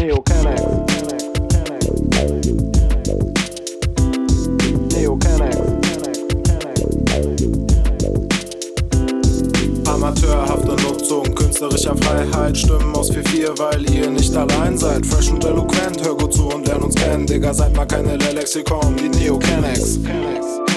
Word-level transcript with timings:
Neo 0.00 0.22
Kennex. 0.22 0.62
Amateurhafte 9.84 10.76
Nutzung 10.82 11.34
künstlerischer 11.34 11.94
Freiheit. 11.96 12.56
Stimmen 12.56 12.94
aus 12.94 13.10
4-4, 13.10 13.58
weil 13.58 13.90
ihr 13.90 14.08
nicht 14.08 14.34
allein 14.34 14.78
seid. 14.78 15.04
Fresh 15.04 15.32
und 15.32 15.44
eloquent, 15.44 16.02
hör 16.02 16.16
gut 16.16 16.32
zu 16.32 16.48
und 16.48 16.66
lern 16.66 16.82
uns 16.82 16.94
kennen. 16.94 17.26
Digga, 17.26 17.52
seid 17.52 17.76
mal 17.76 17.84
keine 17.84 18.16
Lexikon, 18.16 18.96
die 18.96 19.10
Neo 19.18 19.38
Kennex. 19.38 19.98
Eins, 20.06 20.69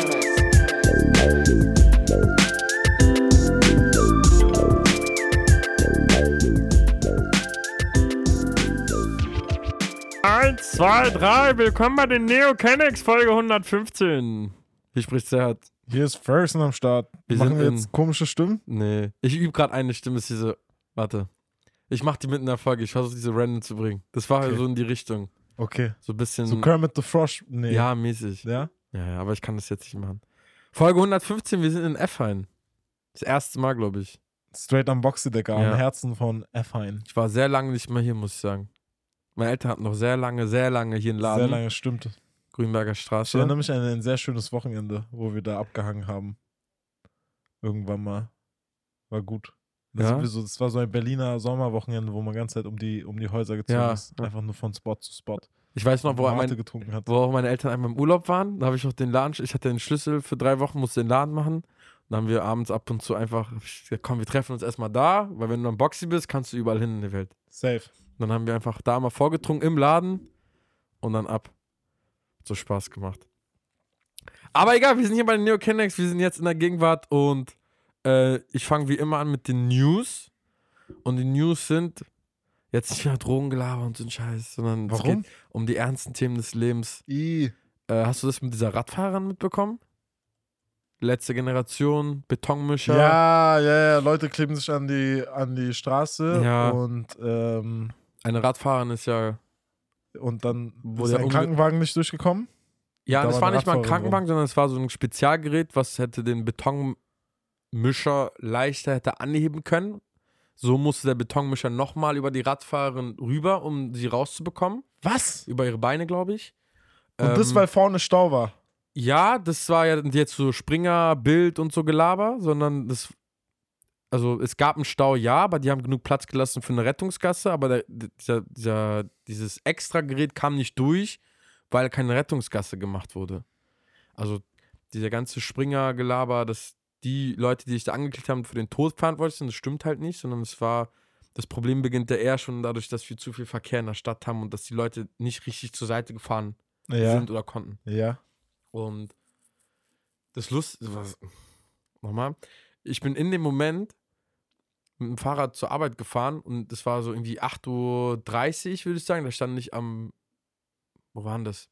zwei, 10.74 11.10
drei, 11.10 11.58
willkommen 11.58 11.96
bei 11.96 12.06
den 12.06 12.26
Neo 12.26 12.56
Kennex 12.56 13.02
Folge 13.02 13.30
115. 13.32 14.52
Wie 14.94 15.02
spricht 15.04 15.32
der? 15.32 15.58
Hier 15.88 16.06
ist 16.06 16.16
Ferguson 16.18 16.62
am 16.62 16.72
Start. 16.72 17.10
Wir 17.28 17.38
Machen 17.38 17.60
wir 17.60 17.68
in- 17.68 17.76
jetzt 17.76 17.92
komische 17.92 18.26
Stimmen? 18.26 18.62
Nee, 18.66 19.12
ich 19.22 19.36
übe 19.38 19.52
gerade 19.52 19.74
eine 19.74 19.94
Stimme, 19.94 20.18
ist 20.18 20.30
diese. 20.30 20.58
Warte. 20.96 21.28
Ich 21.90 22.04
mach 22.04 22.18
die 22.18 22.28
mitten 22.28 22.42
in 22.44 22.48
der 22.48 22.58
Folge, 22.58 22.84
ich 22.84 22.92
versuche 22.92 23.16
diese 23.16 23.32
random 23.36 23.62
zu 23.62 23.76
bringen. 23.76 24.04
Das 24.14 24.30
war 24.30 24.46
Okay. 24.46 24.56
so 24.56 24.66
in 24.66 24.76
die 24.76 24.82
Richtung. 24.84 25.30
Okay. 25.58 25.92
So 26.00 26.14
ein 26.14 26.18
bisschen. 26.18 26.48
So 26.48 26.60
Kermit 26.62 26.94
the 26.96 27.02
Frosch? 27.02 27.44
Nee. 27.48 27.74
Ja, 27.74 27.94
mäßig. 27.94 28.44
Ja? 28.44 28.70
Ja, 28.94 29.08
ja, 29.08 29.20
aber 29.20 29.34
ich 29.34 29.42
kann 29.42 29.56
das 29.56 29.70
jetzt 29.70 29.84
nicht 29.84 29.96
machen. 29.98 30.22
Folge 30.72 31.00
115, 31.00 31.62
wir 31.62 31.70
sind 31.72 31.84
in 31.84 31.96
F-Hain. 31.96 32.48
Das 33.14 33.22
erste 33.22 33.60
Mal, 33.60 33.74
glaube 33.74 34.00
ich. 34.00 34.20
Straight 34.56 34.90
am 34.90 35.02
Boxy-Decker, 35.02 35.60
Ja. 35.60 35.72
am 35.72 35.78
Herzen 35.78 36.16
von 36.16 36.46
F-Hein. 36.52 37.04
Ich 37.08 37.16
war 37.16 37.30
sehr 37.30 37.48
lange 37.48 37.72
nicht 37.72 37.90
mehr 37.90 38.02
hier, 38.02 38.14
muss 38.16 38.34
ich 38.36 38.40
sagen. 38.40 38.70
Meine 39.36 39.52
Eltern 39.52 39.72
hatten 39.72 39.84
noch 39.84 39.94
sehr 39.96 40.16
lange, 40.18 40.48
sehr 40.48 40.70
lange 40.70 40.96
hier 40.98 41.12
einen 41.14 41.20
Laden. 41.20 41.40
Sehr 41.42 41.48
lange 41.50 41.70
stimmt. 41.72 42.10
Grünberger 42.52 42.92
Ich 42.92 43.00
Straße. 43.02 43.38
erinnere 43.38 43.58
mich 43.58 43.72
an 43.72 43.82
ein 43.82 44.02
sehr 44.02 44.18
schönes 44.18 44.52
Wochenende, 44.52 45.06
wo 45.12 45.34
wir 45.34 45.42
da 45.42 45.60
abgehangen 45.60 46.06
haben. 46.08 46.38
Irgendwann 47.62 48.04
mal. 48.04 48.30
War 49.10 49.22
gut. 49.22 49.54
Das, 49.94 50.10
Ja? 50.10 50.26
so, 50.26 50.42
das 50.42 50.60
war 50.60 50.70
so 50.70 50.80
ein 50.80 50.90
Berliner 50.92 51.40
Sommerwochenende, 51.40 52.12
wo 52.14 52.22
man 52.22 52.34
ganze 52.34 52.56
Zeit 52.56 52.66
um 52.66 52.78
die, 52.78 53.04
um 53.04 53.20
die 53.20 53.30
Häuser 53.30 53.56
gezogen 53.56 53.80
Ja. 53.80 53.92
ist. 53.94 54.20
Einfach 54.20 54.42
nur 54.42 54.54
von 54.54 54.74
Spot 54.74 54.96
zu 54.96 55.14
Spot. 55.14 55.40
Ich 55.76 55.84
weiß 55.84 56.04
noch, 56.04 56.16
wo 56.18 56.30
mein, 56.30 56.50
wo 57.06 57.16
auch 57.16 57.32
meine 57.32 57.48
Eltern 57.50 57.72
einmal 57.72 57.90
im 57.92 57.98
Urlaub 58.00 58.28
waren. 58.28 58.60
Da 58.60 58.68
habe 58.68 58.76
ich 58.76 58.86
auch 58.86 58.94
den 58.94 59.12
Laden, 59.12 59.44
ich 59.44 59.54
hatte 59.56 59.70
den 59.70 59.80
Schlüssel 59.80 60.22
für 60.22 60.38
drei 60.38 60.60
Wochen, 60.60 60.80
musste 60.80 61.02
den 61.02 61.10
Laden 61.10 61.34
machen. 61.34 61.64
Dann 62.10 62.18
haben 62.18 62.28
wir 62.28 62.44
abends 62.44 62.70
ab 62.70 62.88
und 62.92 63.02
zu 63.02 63.16
einfach, 63.16 63.52
ich 63.64 63.90
komm, 64.04 64.20
wir 64.20 64.26
treffen 64.28 64.54
uns 64.54 64.62
erstmal 64.62 64.92
da, 64.92 65.30
weil 65.34 65.50
wenn 65.50 65.64
du 65.64 65.70
am 65.70 65.78
Boxy 65.78 66.06
bist, 66.06 66.28
kannst 66.28 66.54
du 66.54 66.58
überall 66.58 66.80
hin 66.80 66.96
in 66.98 67.02
der 67.02 67.12
Welt. 67.12 67.36
Safe. 67.50 67.82
Dann 68.24 68.32
haben 68.32 68.48
wir 68.48 68.56
einfach 68.56 68.82
da 68.82 69.00
mal 69.00 69.10
vorgetrunken 69.10 69.68
im 69.68 69.78
Laden 69.78 70.28
und 71.02 71.12
dann 71.14 71.28
ab. 71.28 71.50
Hat 72.40 72.48
so 72.48 72.56
Spaß 72.56 72.90
gemacht. 72.90 73.28
Aber 74.54 74.76
egal, 74.76 74.98
wir 74.98 75.06
sind 75.06 75.16
hier 75.16 75.26
bei 75.26 75.36
den 75.36 75.44
Neo 75.44 75.58
Kennex, 75.58 75.98
wir 75.98 76.08
sind 76.08 76.20
jetzt 76.20 76.40
in 76.40 76.46
der 76.46 76.56
Gegenwart 76.56 77.06
und 77.12 77.58
äh, 78.06 78.38
ich 78.54 78.66
fange 78.66 78.88
wie 78.88 78.96
immer 78.96 79.18
an 79.18 79.30
mit 79.30 79.48
den 79.48 79.68
News. 79.68 80.32
Und 81.04 81.18
die 81.18 81.26
News 81.26 81.68
sind 81.68 82.06
jetzt 82.72 82.92
nicht 82.92 83.06
mehr 83.06 83.18
Drogengelaber 83.18 83.84
und 83.86 83.98
so 83.98 84.04
ein 84.06 84.10
Scheiß, 84.10 84.56
sondern 84.56 84.86
es 84.86 84.92
Warum? 85.00 85.24
geht 85.24 85.32
um 85.50 85.66
die 85.66 85.76
ernsten 85.76 86.14
Themen 86.14 86.36
des 86.36 86.54
Lebens. 86.54 87.04
Äh, 87.08 87.50
hast 87.90 88.24
du 88.24 88.28
das 88.28 88.42
mit 88.42 88.54
dieser 88.54 88.74
Radfahrern 88.74 89.28
mitbekommen? 89.28 89.80
Letzte 91.02 91.34
Generation, 91.34 92.24
Betonmischer. 92.30 92.96
Ja, 92.96 93.60
ja, 93.60 93.84
ja. 93.94 94.00
Leute 94.00 94.30
kleben 94.30 94.56
sich 94.56 94.70
an 94.72 94.88
die, 94.88 95.26
an 95.28 95.54
die 95.56 95.74
Straße 95.74 96.42
Ja. 96.44 96.70
und, 96.70 97.08
ähm, 97.22 97.90
Eine 98.24 98.44
Radfahrerin 98.44 98.92
ist 98.92 99.06
ja. 99.06 99.38
und 100.20 100.46
dann 100.46 100.74
ist 101.02 101.12
der 101.12 101.28
Krankenwagen 101.28 101.80
nicht 101.80 101.96
durchgekommen. 101.96 102.48
Ja, 103.06 103.24
das 103.24 103.36
war 103.36 103.42
war 103.42 103.52
nicht 103.52 103.68
mal 103.68 103.78
ein 103.78 103.82
Krankenwagen, 103.82 104.28
sondern 104.28 104.46
es 104.46 104.56
war 104.56 104.70
so 104.70 104.80
ein 104.80 104.90
Spezialgerät, 104.90 105.76
was 105.76 106.00
hätte 106.00 106.24
den 106.24 106.46
Betonmischer 106.46 108.32
leichter 108.38 108.96
hätte 108.96 109.20
anheben 109.20 109.64
können. 109.64 110.02
So 110.56 110.78
musste 110.78 111.08
der 111.08 111.16
Betonmischer 111.16 111.70
nochmal 111.70 112.16
über 112.16 112.32
die 112.32 112.42
Radfahrerin 112.42 113.18
rüber, 113.20 113.64
um 113.64 113.94
sie 113.94 114.08
rauszubekommen. 114.08 114.84
Was? 115.02 115.46
Über 115.48 115.66
ihre 115.66 115.78
Beine, 115.78 116.06
glaube 116.06 116.34
ich. 116.34 116.54
Und 117.20 117.38
das, 117.38 117.50
Ähm, 117.50 117.56
weil 117.56 117.68
vorne 117.68 118.00
Stau 118.00 118.32
war. 118.32 118.54
Ja, 118.96 119.40
das 119.40 119.68
war 119.70 119.88
ja 119.88 119.98
jetzt 119.98 120.36
so 120.36 120.52
Springer, 120.52 121.16
Bild 121.16 121.60
und 121.60 121.74
so 121.74 121.84
Gelaber, 121.84 122.38
sondern 122.40 122.88
das. 122.88 123.14
Also 124.14 124.40
es 124.40 124.58
gab 124.58 124.76
einen 124.76 124.86
Stau, 124.86 125.16
ja, 125.16 125.38
aber 125.38 125.58
die 125.58 125.72
haben 125.72 125.82
genug 125.82 126.04
Platz 126.04 126.28
gelassen 126.28 126.62
für 126.62 126.72
eine 126.72 126.86
Rettungsgasse, 126.86 127.52
aber 127.52 127.68
der, 127.68 127.86
dieser, 127.88 128.42
dieser, 128.42 129.06
dieses 129.28 129.58
Extragerät 129.64 130.36
kam 130.36 130.56
nicht 130.56 130.78
durch, 130.78 131.20
weil 131.72 131.90
keine 131.90 132.14
Rettungsgasse 132.14 132.78
gemacht 132.78 133.16
wurde. 133.16 133.44
Also 134.14 134.40
dieser 134.94 135.10
ganze 135.10 135.42
Springer-Gelaber, 135.42 136.46
dass 136.46 136.76
die 137.04 137.34
Leute, 137.34 137.66
die 137.66 137.72
sich 137.72 137.86
da 137.86 137.94
angeklickt 137.94 138.30
haben, 138.30 138.46
für 138.46 138.54
den 138.54 138.70
Tod 138.70 139.00
verantwortlich 139.00 139.40
sind, 139.40 139.48
das 139.48 139.56
stimmt 139.56 139.84
halt 139.84 140.00
nicht, 140.00 140.20
sondern 140.20 140.42
es 140.42 140.62
war, 140.62 140.92
das 141.34 141.48
Problem 141.48 141.82
beginnt 141.82 142.12
ja 142.12 142.18
eher 142.18 142.38
schon 142.38 142.62
dadurch, 142.62 142.90
dass 142.90 143.10
wir 143.10 143.18
zu 143.18 143.34
viel 143.34 143.48
Verkehr 143.48 143.80
in 143.80 143.88
der 143.88 143.96
Stadt 143.96 144.28
haben 144.28 144.44
und 144.44 144.54
dass 144.54 144.62
die 144.62 144.76
Leute 144.76 145.10
nicht 145.18 145.48
richtig 145.48 145.74
zur 145.74 145.88
Seite 145.88 146.14
gefahren 146.14 146.56
Ja. 146.88 147.14
sind 147.14 147.32
oder 147.32 147.42
konnten. 147.42 147.80
Ja. 147.86 148.20
Und 148.70 149.16
das 150.34 150.52
Lust, 150.52 150.78
was, 150.82 151.18
nochmal, 152.04 152.36
ich 152.84 153.02
bin 153.02 153.16
in 153.16 153.32
dem 153.32 153.42
Moment 153.42 153.96
mit 155.00 155.10
dem 155.10 155.18
Fahrrad 155.18 155.56
zur 155.56 155.72
Arbeit 155.72 155.98
gefahren 155.98 156.40
und 156.40 156.72
es 156.72 156.86
war 156.86 157.02
so 157.04 157.12
irgendwie 157.14 157.42
8.30 157.42 157.68
Uhr, 158.82 158.86
würde 158.86 158.98
ich 158.98 159.06
sagen. 159.06 159.26
Da 159.26 159.32
stand 159.32 159.58
ich 159.60 159.74
am, 159.74 160.12
wo 161.14 161.24
war 161.24 161.36
denn 161.36 161.46
das? 161.46 161.70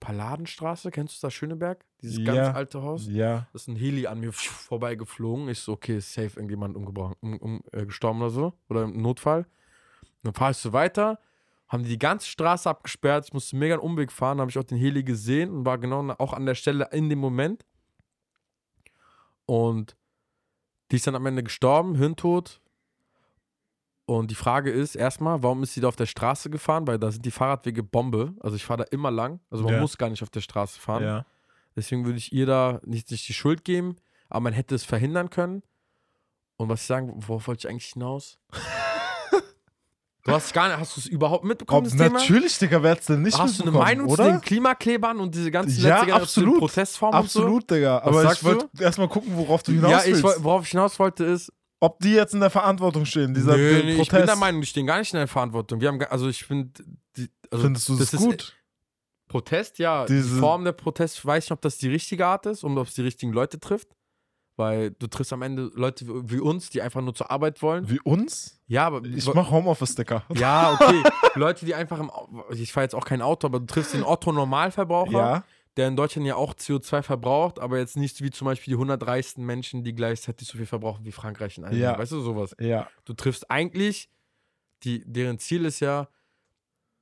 Palladenstraße, 0.00 0.90
kennst 0.90 1.22
du 1.22 1.26
das, 1.26 1.34
Schöneberg? 1.34 1.84
Dieses 2.00 2.18
Ja. 2.18 2.24
ganz 2.24 2.56
alte 2.56 2.80
Haus? 2.82 3.06
Ja. 3.06 3.40
Da 3.40 3.48
ist 3.52 3.68
ein 3.68 3.76
Heli 3.76 4.06
an 4.06 4.20
mir 4.20 4.32
vorbeigeflogen. 4.32 5.48
Ich 5.50 5.58
so, 5.60 5.72
okay, 5.72 5.98
ist 5.98 6.12
safe 6.14 6.36
irgendjemand 6.36 6.74
umgebracht, 6.74 7.16
um, 7.20 7.36
um, 7.38 7.60
äh, 7.72 7.84
gestorben 7.84 8.20
oder 8.20 8.30
so. 8.30 8.52
Oder 8.70 8.84
im 8.84 9.00
Notfall. 9.02 9.40
Und 9.40 9.48
dann 10.24 10.34
fahre 10.34 10.52
ich 10.52 10.56
so 10.56 10.72
weiter, 10.72 11.18
haben 11.68 11.82
die 11.82 11.90
die 11.90 11.98
ganze 11.98 12.28
Straße 12.28 12.68
abgesperrt. 12.68 13.26
Ich 13.26 13.34
musste 13.34 13.56
mega 13.56 13.74
einen 13.74 13.82
Umweg 13.82 14.10
fahren, 14.10 14.40
habe 14.40 14.50
ich 14.50 14.58
auch 14.58 14.64
den 14.64 14.78
Heli 14.78 15.02
gesehen 15.04 15.50
und 15.50 15.66
war 15.66 15.76
genau 15.76 16.02
na- 16.02 16.18
auch 16.18 16.32
an 16.32 16.46
der 16.46 16.54
Stelle 16.54 16.88
in 16.92 17.10
dem 17.10 17.18
Moment. 17.18 17.66
Und 19.46 19.96
die 20.90 20.96
ist 20.96 21.06
dann 21.06 21.14
am 21.14 21.26
Ende 21.26 21.42
gestorben, 21.42 21.94
Hirntod. 21.94 22.60
Und 24.06 24.30
die 24.30 24.34
Frage 24.34 24.70
ist 24.70 24.96
erstmal, 24.96 25.42
warum 25.42 25.62
ist 25.62 25.74
sie 25.74 25.80
da 25.80 25.86
auf 25.88 25.94
der 25.96 26.06
Straße 26.06 26.50
gefahren? 26.50 26.86
Weil 26.86 26.98
da 26.98 27.12
sind 27.12 27.24
die 27.24 27.30
Fahrradwege 27.30 27.82
Bombe. 27.84 28.34
Also 28.40 28.56
ich 28.56 28.64
fahre 28.64 28.84
da 28.84 28.88
immer 28.90 29.10
lang. 29.10 29.38
Also 29.50 29.62
man 29.64 29.74
Ja. 29.74 29.80
muss 29.80 29.98
gar 29.98 30.10
nicht 30.10 30.22
auf 30.24 30.30
der 30.30 30.40
Straße 30.40 30.80
fahren. 30.80 31.04
Ja. 31.04 31.26
Deswegen 31.76 32.04
würde 32.04 32.18
ich 32.18 32.32
ihr 32.32 32.46
da 32.46 32.80
nicht, 32.84 33.10
nicht 33.12 33.28
die 33.28 33.32
Schuld 33.34 33.64
geben, 33.64 33.94
aber 34.28 34.40
man 34.40 34.52
hätte 34.52 34.74
es 34.74 34.84
verhindern 34.84 35.30
können. 35.30 35.62
Und 36.56 36.68
was 36.68 36.80
ich 36.82 36.86
sagen, 36.88 37.12
worauf 37.26 37.46
wollte 37.46 37.66
ich 37.66 37.70
eigentlich 37.70 37.92
hinaus? 37.92 38.38
Du 40.24 40.32
hast 40.32 40.52
gar 40.52 40.68
nicht, 40.68 40.78
hast 40.78 40.96
du 40.96 41.00
es 41.00 41.06
überhaupt 41.06 41.44
mitbekommen, 41.44 41.86
Ob, 41.86 41.92
das 41.92 41.92
Thema? 42.06 42.18
natürlich, 42.18 42.58
Digga, 42.58 42.82
wer 42.82 42.92
hat's 42.92 43.06
denn 43.06 43.22
nicht 43.22 43.38
Hast 43.38 43.58
du 43.58 43.62
eine 43.62 43.70
mitbekommen, 43.72 43.78
Meinung 43.98 44.06
zu 44.08 44.12
oder? 44.14 44.30
den 44.32 44.40
Klimaklebern 44.40 45.18
und 45.20 45.34
diese 45.34 45.50
ganzen 45.50 45.80
Ja, 45.82 45.98
letzte 46.00 46.14
absolut. 46.14 46.58
Protestformen 46.58 47.18
Absolut, 47.18 47.70
Digga. 47.70 47.98
Aber 47.98 48.32
ich 48.32 48.44
wollte 48.44 48.68
erstmal 48.78 49.08
gucken, 49.08 49.32
worauf 49.36 49.62
du 49.62 49.72
so? 49.72 49.76
hinaus 49.76 49.90
Ja, 49.90 49.98
ich, 50.00 50.06
willst. 50.08 50.22
woll- 50.24 50.36
worauf 50.40 50.64
ich 50.64 50.70
hinaus 50.70 50.98
wollte 50.98 51.24
ist, 51.24 51.52
Ob 51.80 51.98
die 52.00 52.12
jetzt 52.12 52.34
in 52.34 52.40
der 52.40 52.50
Verantwortung 52.50 53.06
stehen, 53.06 53.32
dieser 53.34 53.56
nö, 53.56 53.72
nee, 53.72 53.80
Protest. 53.96 54.00
ich 54.02 54.08
bin 54.10 54.26
der 54.26 54.36
Meinung, 54.36 54.60
die 54.60 54.66
stehen 54.66 54.86
gar 54.86 54.98
nicht 54.98 55.12
in 55.14 55.18
der 55.18 55.26
Verantwortung. 55.28 55.80
Wir 55.80 55.88
haben, 55.88 56.02
also 56.10 56.28
ich 56.28 56.44
finde, 56.44 56.70
also 57.50 57.64
Findest 57.64 57.88
du 57.88 57.96
das, 57.96 58.12
ist- 58.12 58.20
gut? 58.20 58.56
Protest, 59.28 59.78
ja. 59.78 60.04
Diese- 60.06 60.34
die 60.34 60.40
Form 60.40 60.64
der 60.64 60.72
Protest, 60.72 61.24
weiß 61.24 61.44
nicht, 61.44 61.52
ob 61.52 61.60
das 61.62 61.78
die 61.78 61.88
richtige 61.88 62.26
Art 62.26 62.46
ist 62.46 62.64
und 62.64 62.76
ob 62.76 62.88
es 62.88 62.94
die 62.94 63.02
richtigen 63.02 63.32
Leute 63.32 63.58
trifft. 63.60 63.88
Weil 64.60 64.90
du 64.92 65.06
triffst 65.06 65.32
am 65.32 65.40
Ende 65.42 65.70
Leute 65.74 66.04
wie 66.30 66.38
uns, 66.38 66.68
die 66.70 66.82
einfach 66.82 67.00
nur 67.00 67.14
zur 67.14 67.30
Arbeit 67.30 67.62
wollen. 67.62 67.88
Wie 67.88 67.98
uns? 68.00 68.60
Ja, 68.66 68.86
aber. 68.86 69.02
Ich 69.04 69.26
mach 69.32 69.50
Homeoffice-Sticker. 69.50 70.22
ja, 70.34 70.72
okay. 70.74 71.02
Leute, 71.34 71.64
die 71.64 71.74
einfach 71.74 71.98
im. 71.98 72.10
Ich 72.50 72.72
fahre 72.72 72.84
jetzt 72.84 72.94
auch 72.94 73.04
kein 73.06 73.22
Auto, 73.22 73.46
aber 73.46 73.58
du 73.60 73.66
triffst 73.66 73.94
den 73.94 74.02
Otto-Normalverbraucher, 74.04 75.12
Ja. 75.12 75.44
der 75.76 75.88
in 75.88 75.96
Deutschland 75.96 76.26
ja 76.26 76.36
auch 76.36 76.54
CO2 76.54 77.02
verbraucht, 77.02 77.58
aber 77.58 77.78
jetzt 77.78 77.96
nicht 77.96 78.20
wie 78.22 78.30
zum 78.30 78.44
Beispiel 78.44 78.72
die 78.72 78.76
100 78.76 79.06
reichsten 79.06 79.44
Menschen, 79.46 79.82
die 79.84 79.94
gleichzeitig 79.94 80.46
so 80.48 80.58
viel 80.58 80.66
verbrauchen 80.66 81.04
wie 81.04 81.12
Frankreich 81.12 81.56
in 81.58 81.64
einem 81.64 81.78
Ja. 81.78 81.90
Jahr. 81.92 81.98
Weißt 81.98 82.12
du, 82.12 82.20
sowas. 82.20 82.54
Ja. 82.60 82.88
Du 83.04 83.14
triffst 83.14 83.50
eigentlich, 83.50 84.08
die, 84.84 85.02
deren 85.06 85.38
Ziel 85.38 85.64
ist 85.64 85.80
ja, 85.80 86.08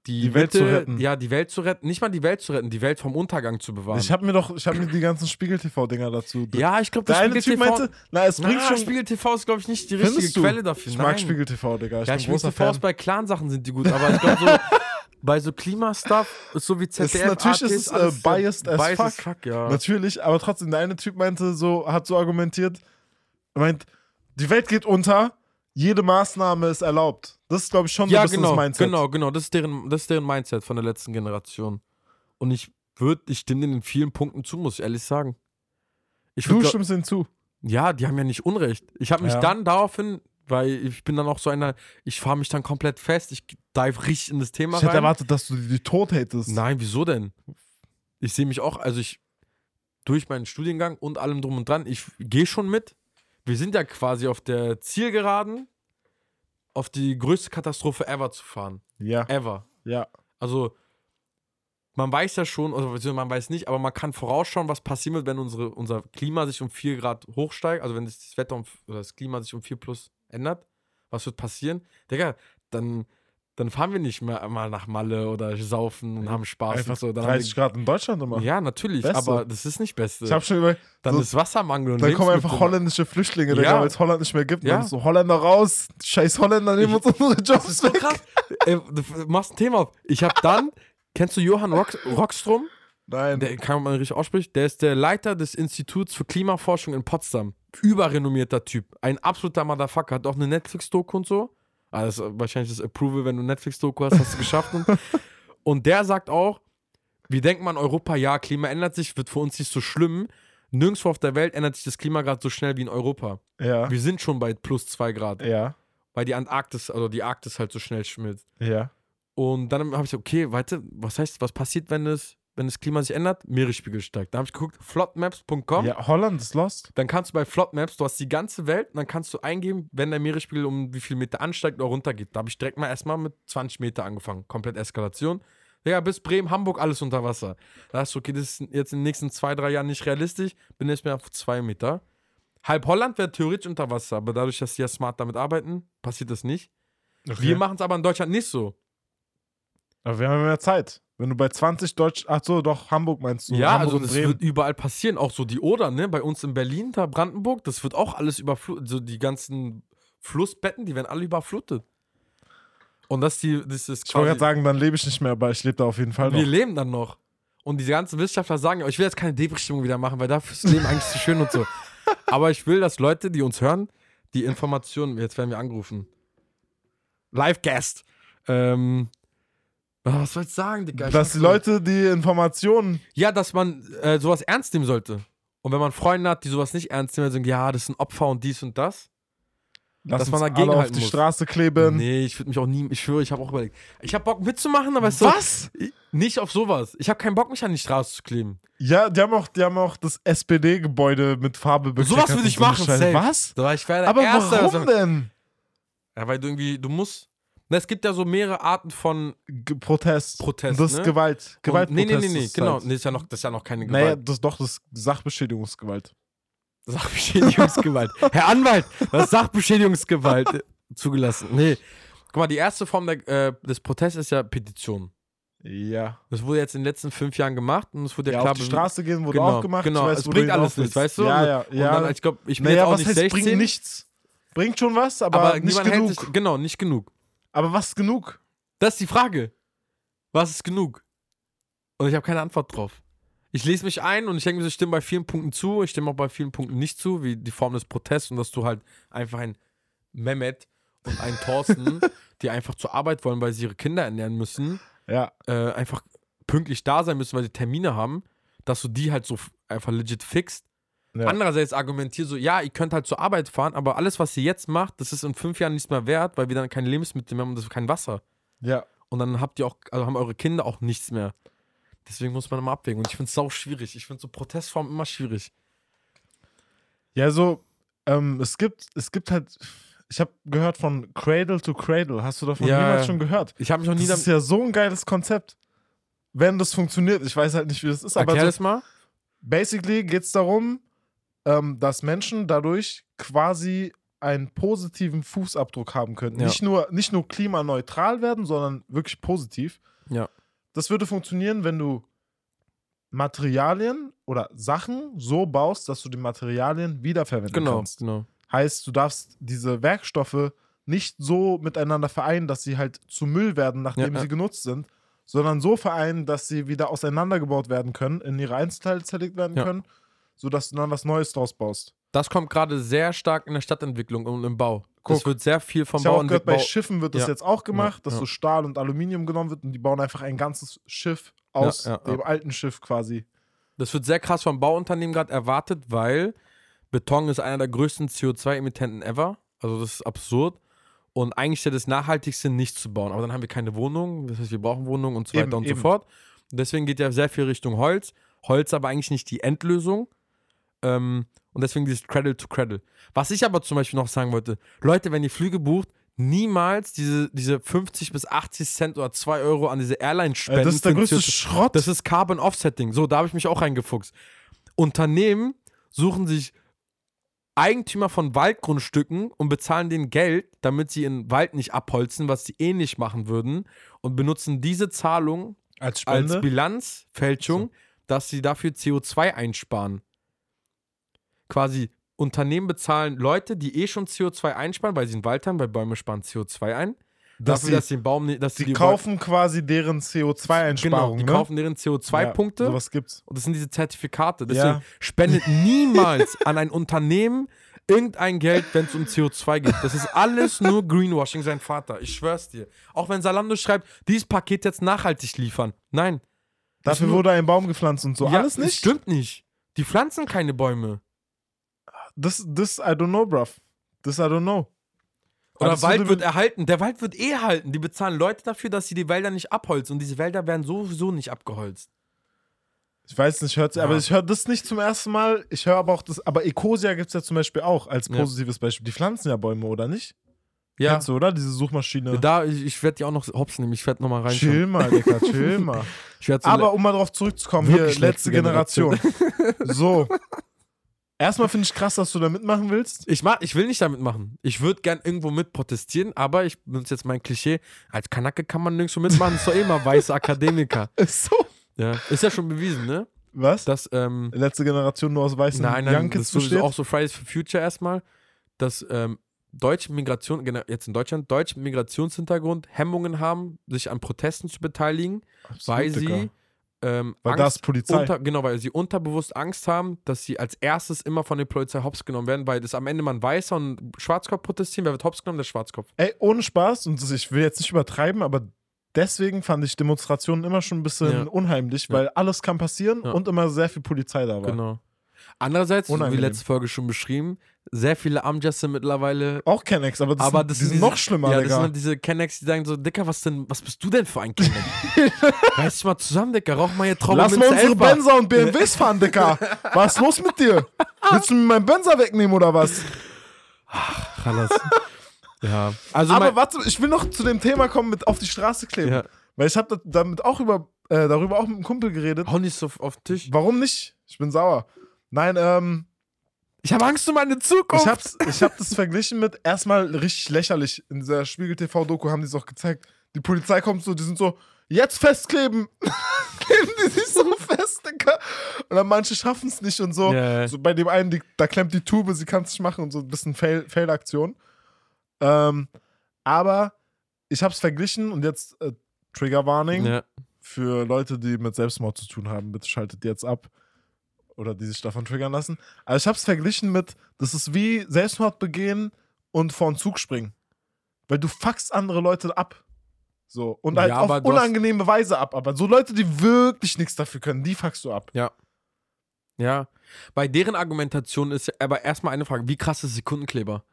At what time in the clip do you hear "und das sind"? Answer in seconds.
393.26-393.52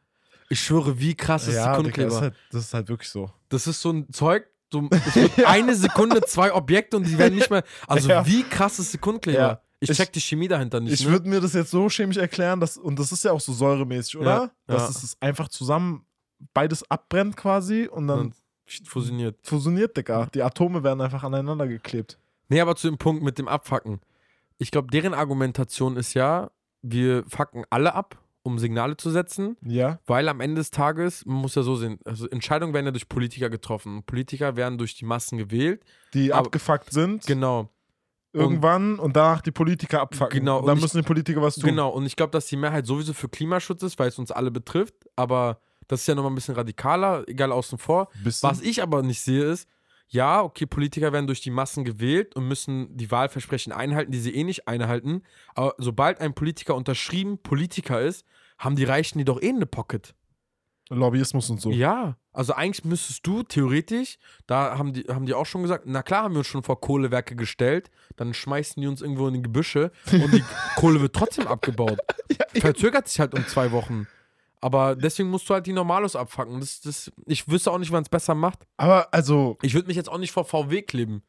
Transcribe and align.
Ich 0.48 0.60
schwöre, 0.60 0.98
wie 0.98 1.14
krass 1.14 1.42
ist 1.48 1.54
Digga, 1.54 1.70
Sekundenkleber? 1.70 2.08
das, 2.08 2.16
ist 2.16 2.22
halt, 2.22 2.34
das 2.52 2.64
ist 2.64 2.74
halt 2.74 2.88
wirklich 2.88 3.10
so. 3.10 3.30
Das 3.48 3.66
ist 3.66 3.80
so 3.80 3.90
ein 3.92 4.12
Zeug, 4.12 4.46
so, 4.72 4.88
es 4.90 5.14
wird 5.16 5.44
eine 5.44 5.74
Sekunde 5.74 6.22
zwei 6.22 6.52
Objekte 6.52 6.96
und 6.96 7.04
die 7.06 7.18
werden 7.18 7.34
nicht 7.34 7.50
mehr. 7.50 7.64
Also, 7.86 8.08
Ja. 8.08 8.26
wie 8.26 8.42
krass 8.44 8.78
ist 8.78 8.92
Sekundenkleber? 8.92 9.62
Ich 9.80 9.90
Ich- 9.90 9.96
check 9.96 10.12
die 10.12 10.20
Chemie 10.20 10.48
dahinter 10.48 10.80
nicht. 10.80 10.92
Ich 10.94 11.04
ne? 11.06 11.12
würde 11.12 11.28
mir 11.28 11.40
das 11.40 11.52
jetzt 11.52 11.70
so 11.70 11.88
chemisch 11.88 12.16
erklären, 12.16 12.60
dass, 12.60 12.76
und 12.78 12.98
das 12.98 13.12
ist 13.12 13.24
ja 13.24 13.32
auch 13.32 13.40
so 13.40 13.52
säuremäßig, 13.52 14.16
oder? 14.16 14.30
Ja, 14.42 14.50
Dass 14.66 14.82
ja. 14.82 14.88
es 15.04 15.16
einfach 15.20 15.48
zusammen 15.48 16.06
beides 16.54 16.90
abbrennt 16.90 17.36
quasi 17.36 17.86
und 17.90 18.06
dann 18.08 18.18
Dann 18.18 18.34
fusioniert. 18.86 19.36
fusioniert, 19.42 19.96
Digga. 19.96 20.26
Die 20.34 20.42
Atome 20.42 20.82
werden 20.82 21.00
einfach 21.00 21.22
aneinander 21.24 21.68
geklebt. 21.68 22.18
Nee, 22.48 22.60
aber 22.60 22.76
zu 22.76 22.88
dem 22.88 22.98
Punkt 22.98 23.22
mit 23.22 23.38
dem 23.38 23.48
Abfacken. 23.48 24.00
Ich 24.58 24.70
glaube, 24.70 24.88
deren 24.90 25.12
Argumentation 25.14 25.96
ist 25.96 26.14
ja, 26.14 26.50
wir 26.82 27.24
fucken 27.28 27.64
alle 27.70 27.94
ab, 27.94 28.18
um 28.42 28.58
Signale 28.58 28.96
zu 28.96 29.10
setzen, 29.10 29.56
Ja. 29.62 29.98
weil 30.06 30.28
am 30.28 30.40
Ende 30.40 30.60
des 30.60 30.70
Tages, 30.70 31.26
man 31.26 31.36
muss 31.38 31.54
ja 31.56 31.62
so 31.62 31.74
sehen, 31.76 31.98
also 32.04 32.28
Entscheidungen 32.28 32.72
werden 32.72 32.86
ja 32.86 32.92
durch 32.92 33.08
Politiker 33.08 33.50
getroffen. 33.50 33.96
Und 33.98 34.06
Politiker 34.06 34.56
werden 34.56 34.78
durch 34.78 34.94
die 34.94 35.04
Massen 35.04 35.36
gewählt. 35.36 35.82
Die 36.14 36.32
Aber- 36.32 36.46
abgefuckt 36.46 36.92
sind 36.92 37.26
Genau. 37.26 37.68
Irgendwann 38.32 38.98
und 38.98 39.16
danach 39.16 39.40
die 39.40 39.50
Politiker 39.52 40.00
abfucken. 40.02 40.40
Genau, 40.40 40.58
Und 40.58 40.66
dann 40.66 40.72
und 40.72 40.78
ich- 40.78 40.82
müssen 40.84 40.98
die 40.98 41.06
Politiker 41.06 41.40
was 41.42 41.54
tun. 41.56 41.70
Genau, 41.70 41.88
und 41.90 42.04
ich 42.06 42.16
glaube, 42.16 42.30
dass 42.32 42.46
die 42.46 42.56
Mehrheit 42.56 42.86
sowieso 42.86 43.12
für 43.14 43.28
Klimaschutz 43.28 43.82
ist, 43.82 43.98
weil 43.98 44.08
es 44.08 44.18
uns 44.18 44.30
alle 44.30 44.50
betrifft, 44.50 44.94
aber 45.16 45.60
das 45.88 46.00
ist 46.00 46.06
ja 46.08 46.14
nochmal 46.14 46.32
ein 46.32 46.34
bisschen 46.34 46.54
radikaler, 46.56 47.24
egal 47.28 47.52
außen 47.52 47.78
vor. 47.78 48.08
Bisschen. 48.22 48.48
Was 48.48 48.60
ich 48.60 48.82
aber 48.82 49.02
nicht 49.02 49.20
sehe, 49.20 49.44
ist, 49.44 49.68
ja, 50.08 50.42
okay, 50.42 50.66
Politiker 50.66 51.12
werden 51.12 51.26
durch 51.26 51.40
die 51.40 51.50
Massen 51.50 51.84
gewählt 51.84 52.36
und 52.36 52.46
müssen 52.46 52.96
die 52.96 53.10
Wahlversprechen 53.10 53.72
einhalten, 53.72 54.12
die 54.12 54.20
sie 54.20 54.34
eh 54.34 54.44
nicht 54.44 54.68
einhalten. 54.68 55.22
Aber 55.54 55.74
sobald 55.78 56.20
ein 56.20 56.34
Politiker 56.34 56.74
unterschrieben 56.74 57.38
Politiker 57.38 58.00
ist, 58.00 58.24
haben 58.58 58.76
die 58.76 58.84
Reichen 58.84 59.18
die 59.18 59.24
doch 59.24 59.40
eh 59.42 59.48
in 59.48 59.58
der 59.58 59.66
Pocket. 59.66 60.14
Lobbyismus 60.90 61.50
und 61.50 61.60
so. 61.60 61.70
Ja, 61.72 62.16
also 62.36 62.52
eigentlich 62.52 62.84
müsstest 62.84 63.26
du 63.26 63.42
theoretisch, 63.42 64.18
da 64.46 64.76
haben 64.76 64.92
die, 64.92 65.04
haben 65.04 65.24
die 65.24 65.32
auch 65.32 65.46
schon 65.46 65.62
gesagt, 65.62 65.84
na 65.86 66.02
klar 66.02 66.24
haben 66.24 66.34
wir 66.34 66.40
uns 66.40 66.46
schon 66.46 66.62
vor 66.62 66.80
Kohlewerke 66.80 67.34
gestellt, 67.34 67.90
dann 68.16 68.34
schmeißen 68.34 68.80
die 68.80 68.86
uns 68.86 69.00
irgendwo 69.00 69.26
in 69.26 69.34
die 69.34 69.42
Gebüsche 69.42 69.90
und 70.12 70.32
die 70.32 70.44
Kohle 70.76 71.00
wird 71.00 71.14
trotzdem 71.14 71.46
abgebaut. 71.46 71.98
Verzögert 72.54 73.08
sich 73.08 73.20
halt 73.20 73.34
um 73.34 73.46
zwei 73.46 73.72
Wochen. 73.72 74.06
Aber 74.60 74.96
deswegen 74.96 75.30
musst 75.30 75.48
du 75.48 75.54
halt 75.54 75.66
die 75.66 75.72
Normalos 75.72 76.14
abfacken. 76.14 76.60
Das, 76.60 76.80
das, 76.82 77.10
ich 77.26 77.48
wüsste 77.48 77.70
auch 77.70 77.78
nicht, 77.78 77.92
wann 77.92 78.02
es 78.02 78.08
besser 78.08 78.34
macht. 78.34 78.66
Aber 78.76 79.12
also, 79.14 79.56
Ich 79.62 79.72
würde 79.74 79.86
mich 79.86 79.96
jetzt 79.96 80.08
auch 80.08 80.18
nicht 80.18 80.32
vor 80.32 80.44
VW 80.44 80.82
kleben. 80.82 81.22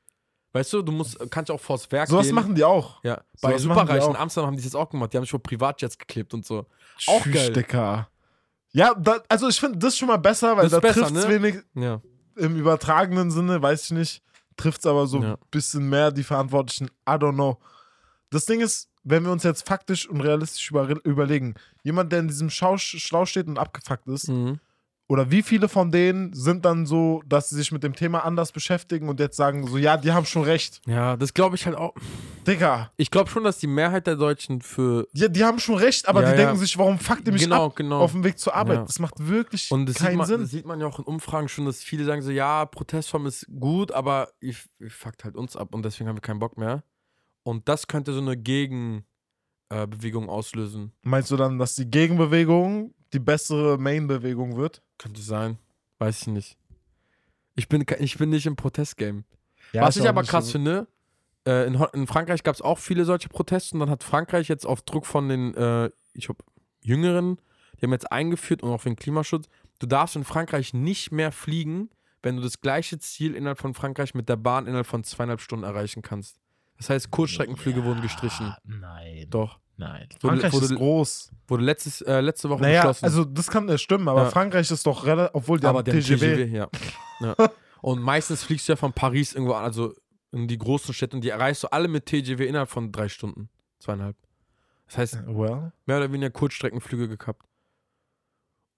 Weißt 0.53 0.73
du, 0.73 0.81
du 0.81 0.91
musst, 0.91 1.19
kannst 1.29 1.49
ja 1.49 1.55
auch 1.55 1.61
vors 1.61 1.89
Werk 1.91 2.09
sowas 2.09 2.25
gehen. 2.25 2.35
machen 2.35 2.55
die 2.55 2.63
auch. 2.63 3.03
ja, 3.03 3.21
bei 3.41 3.57
Superreichen 3.57 4.11
in. 4.11 4.15
Amsterdam 4.15 4.47
haben 4.47 4.55
die 4.55 4.63
das 4.63 4.73
jetzt 4.73 4.75
auch 4.75 4.89
gemacht. 4.89 5.13
Die 5.13 5.17
haben 5.17 5.23
sich 5.23 5.31
vor 5.31 5.43
Privatjets 5.43 5.97
geklebt 5.97 6.33
und 6.33 6.45
so. 6.45 6.65
Auch 7.05 7.21
Tschüss, 7.21 7.33
geil. 7.33 7.53
Dicker. 7.53 8.09
Ja, 8.77 8.93
da, 8.93 9.21
also 9.27 9.47
ich 9.47 9.59
finde 9.59 9.79
das 9.79 9.97
schon 9.97 10.07
mal 10.07 10.17
besser, 10.17 10.55
weil 10.55 10.63
Das 10.69 10.73
da 10.73 10.79
trifft 10.79 10.97
es 11.11 11.11
ne? 11.11 11.27
wenig 11.29 11.55
Ja. 11.73 11.99
im 12.35 12.55
übertragenen 12.57 13.31
Sinne, 13.31 13.61
weiß 13.61 13.85
ich 13.85 13.91
nicht. 13.91 14.21
Trifft 14.55 14.79
es 14.81 14.85
aber 14.85 15.07
so 15.07 15.17
ein 15.17 15.23
Ja. 15.23 15.37
bisschen 15.51 15.89
mehr 15.89 16.11
die 16.11 16.23
Verantwortlichen. 16.23 16.85
I 17.07 17.13
don't 17.13 17.33
know. 17.33 17.57
Das 18.29 18.45
Ding 18.45 18.59
ist, 18.61 18.89
wenn 19.03 19.23
wir 19.23 19.31
uns 19.31 19.43
jetzt 19.43 19.67
faktisch 19.67 20.07
und 20.07 20.21
realistisch 20.21 20.69
über, 20.69 20.87
überlegen, 21.05 21.55
jemand, 21.83 22.11
der 22.11 22.19
in 22.19 22.27
diesem 22.27 22.49
Schau, 22.49 22.77
Schlau 22.77 23.25
steht 23.25 23.47
und 23.47 23.57
abgefuckt 23.57 24.07
ist, 24.09 24.27
Mhm. 24.29 24.59
Oder 25.09 25.31
wie 25.31 25.41
viele 25.41 25.69
von 25.69 25.89
denen 25.91 26.33
sind 26.33 26.65
dann 26.65 26.85
so, 26.85 27.21
dass 27.25 27.49
sie 27.49 27.55
sich 27.55 27.71
mit 27.71 27.81
dem 27.81 27.95
Thema 27.95 28.25
anders 28.25 28.51
beschäftigen 28.51 29.07
und 29.07 29.19
jetzt 29.21 29.37
sagen 29.37 29.65
so, 29.65 29.77
ja, 29.77 29.95
die 29.95 30.11
haben 30.11 30.25
schon 30.25 30.43
recht. 30.43 30.81
Ja, 30.85 31.15
das 31.15 31.33
glaube 31.33 31.55
ich 31.55 31.65
halt 31.65 31.77
auch. 31.77 31.93
Digga, 32.45 32.91
Ich 32.97 33.09
glaube 33.09 33.29
schon, 33.29 33.43
dass 33.45 33.57
die 33.57 33.67
Mehrheit 33.67 34.05
der 34.07 34.15
Deutschen 34.17 34.61
für. 34.61 35.07
ja, 35.13 35.27
die 35.29 35.43
haben 35.45 35.59
schon 35.59 35.75
recht, 35.75 36.07
aber 36.09 36.21
Ja, 36.23 36.31
die 36.33 36.37
ja. 36.39 36.45
denken 36.45 36.59
sich, 36.59 36.77
warum 36.77 36.99
fuckt 36.99 37.25
ihr 37.25 37.31
mich 37.33 37.43
Genau, 37.43 37.67
ab 37.67 37.75
genau. 37.77 37.99
auf 38.01 38.11
dem 38.11 38.23
Weg 38.25 38.37
zur 38.37 38.53
Arbeit? 38.53 38.79
Ja. 38.79 38.83
Das 38.83 38.99
macht 38.99 39.15
wirklich 39.25 39.71
Und 39.71 39.85
das 39.87 39.95
sieht, 39.95 40.05
keinen 40.07 40.17
man, 40.17 40.27
Sinn. 40.27 40.41
das 40.41 40.51
sieht 40.51 40.65
man 40.65 40.79
ja 40.81 40.87
auch 40.87 40.99
in 40.99 41.05
Umfragen 41.05 41.47
schon, 41.47 41.65
dass 41.65 41.81
viele 41.81 42.03
sagen 42.03 42.21
so, 42.21 42.31
ja, 42.31 42.65
Protestform 42.65 43.25
ist 43.27 43.47
gut, 43.59 43.91
aber 43.93 44.29
ihr, 44.41 44.55
ihr 44.79 44.91
fuckt 44.91 45.23
halt 45.23 45.35
uns 45.35 45.55
ab 45.55 45.73
und 45.73 45.83
deswegen 45.85 46.09
haben 46.09 46.17
wir 46.17 46.21
keinen 46.21 46.39
Bock 46.39 46.57
mehr. 46.57 46.83
Und 47.43 47.69
das 47.69 47.87
könnte 47.87 48.11
so 48.11 48.19
eine 48.19 48.35
Gegenbewegung 48.35 49.05
äh, 50.27 50.31
auslösen. 50.31 50.91
Meinst 51.03 51.31
du 51.31 51.37
dann, 51.37 51.57
dass 51.59 51.75
die 51.75 51.89
Gegenbewegung 51.89 52.93
die 53.13 53.19
bessere 53.19 53.77
Main-Bewegung 53.77 54.57
wird? 54.57 54.81
Könnte 54.97 55.21
sein. 55.21 55.57
Weiß 55.99 56.21
ich 56.21 56.27
nicht. 56.27 56.57
Ich 57.55 57.67
bin, 57.69 57.85
ich 57.99 58.17
bin 58.17 58.29
nicht 58.29 58.45
im 58.45 58.55
Protestgame. 58.55 59.23
Ja, 59.73 59.81
Was 59.83 59.97
ich 59.97 60.07
aber 60.07 60.23
krass 60.23 60.45
so- 60.47 60.51
finde, 60.53 60.87
äh, 61.47 61.65
in, 61.67 61.75
in 61.93 62.07
Frankreich 62.07 62.43
gab 62.43 62.55
es 62.55 62.61
auch 62.61 62.77
viele 62.77 63.03
solche 63.05 63.29
Proteste 63.29 63.75
und 63.75 63.79
dann 63.81 63.89
hat 63.89 64.03
Frankreich 64.03 64.47
jetzt 64.47 64.65
auf 64.65 64.81
Druck 64.81 65.05
von 65.05 65.27
den, 65.29 65.53
äh, 65.55 65.89
ich 66.13 66.29
hab, 66.29 66.37
Jüngeren, 66.83 67.37
die 67.79 67.85
haben 67.85 67.91
jetzt 67.91 68.11
eingeführt 68.11 68.63
und 68.63 68.69
auch 68.71 68.81
für 68.81 68.89
den 68.89 68.95
Klimaschutz, 68.95 69.47
du 69.79 69.87
darfst 69.87 70.15
in 70.15 70.23
Frankreich 70.23 70.73
nicht 70.73 71.11
mehr 71.11 71.31
fliegen, 71.31 71.89
wenn 72.23 72.37
du 72.37 72.41
das 72.43 72.61
gleiche 72.61 72.97
Ziel 72.99 73.35
innerhalb 73.35 73.59
von 73.59 73.73
Frankreich 73.73 74.13
mit 74.13 74.29
der 74.29 74.35
Bahn 74.37 74.65
innerhalb 74.67 74.87
von 74.87 75.03
zweieinhalb 75.03 75.41
Stunden 75.41 75.63
erreichen 75.65 76.01
kannst. 76.01 76.39
Das 76.77 76.89
heißt, 76.89 77.11
Kurzstreckenflüge 77.11 77.83
wurden 77.83 78.01
gestrichen. 78.01 78.53
Nein. 78.63 79.25
Doch. 79.29 79.59
Nein. 79.79 80.07
Wurde, 80.09 80.19
Frankreich 80.39 80.53
ist 80.53 80.61
wurde, 80.61 80.75
groß. 80.75 81.31
wurde 81.47 81.63
letztes, 81.63 82.01
äh, 82.01 82.19
letzte 82.19 82.49
Woche 82.49 82.61
Naja, 82.63 82.81
beschlossen. 82.81 83.05
also 83.05 83.25
das 83.25 83.47
kann 83.47 83.69
ja 83.69 83.77
stimmen, 83.77 84.07
aber 84.07 84.23
Ja. 84.23 84.29
Frankreich 84.31 84.69
ist 84.71 84.85
doch 84.87 85.05
relativ, 85.05 85.35
obwohl 85.35 85.59
die 85.59 85.67
aber 85.67 85.83
der 85.83 85.93
TGW. 85.93 86.35
TGW, 86.45 86.57
ja. 86.57 86.67
ja. 87.21 87.35
Und 87.81 88.01
meistens 88.01 88.43
fliegst 88.43 88.67
du 88.67 88.73
ja 88.73 88.75
von 88.75 88.91
Paris 88.91 89.33
irgendwo 89.33 89.53
an, 89.53 89.63
also 89.63 89.93
in 90.31 90.47
die 90.47 90.57
großen 90.57 90.93
Städte 90.95 91.15
und 91.15 91.21
die 91.23 91.29
erreichst 91.29 91.63
du 91.63 91.67
alle 91.71 91.87
mit 91.87 92.07
TGW 92.07 92.47
innerhalb 92.47 92.69
von 92.69 92.91
drei 92.91 93.07
Stunden. 93.07 93.49
Zweieinhalb. 93.79 94.17
Das 94.87 94.97
heißt, 94.97 95.27
Well, 95.27 95.71
mehr 95.85 95.97
oder 95.97 96.11
weniger 96.11 96.31
Kurzstreckenflüge 96.31 97.07
gekappt. 97.07 97.45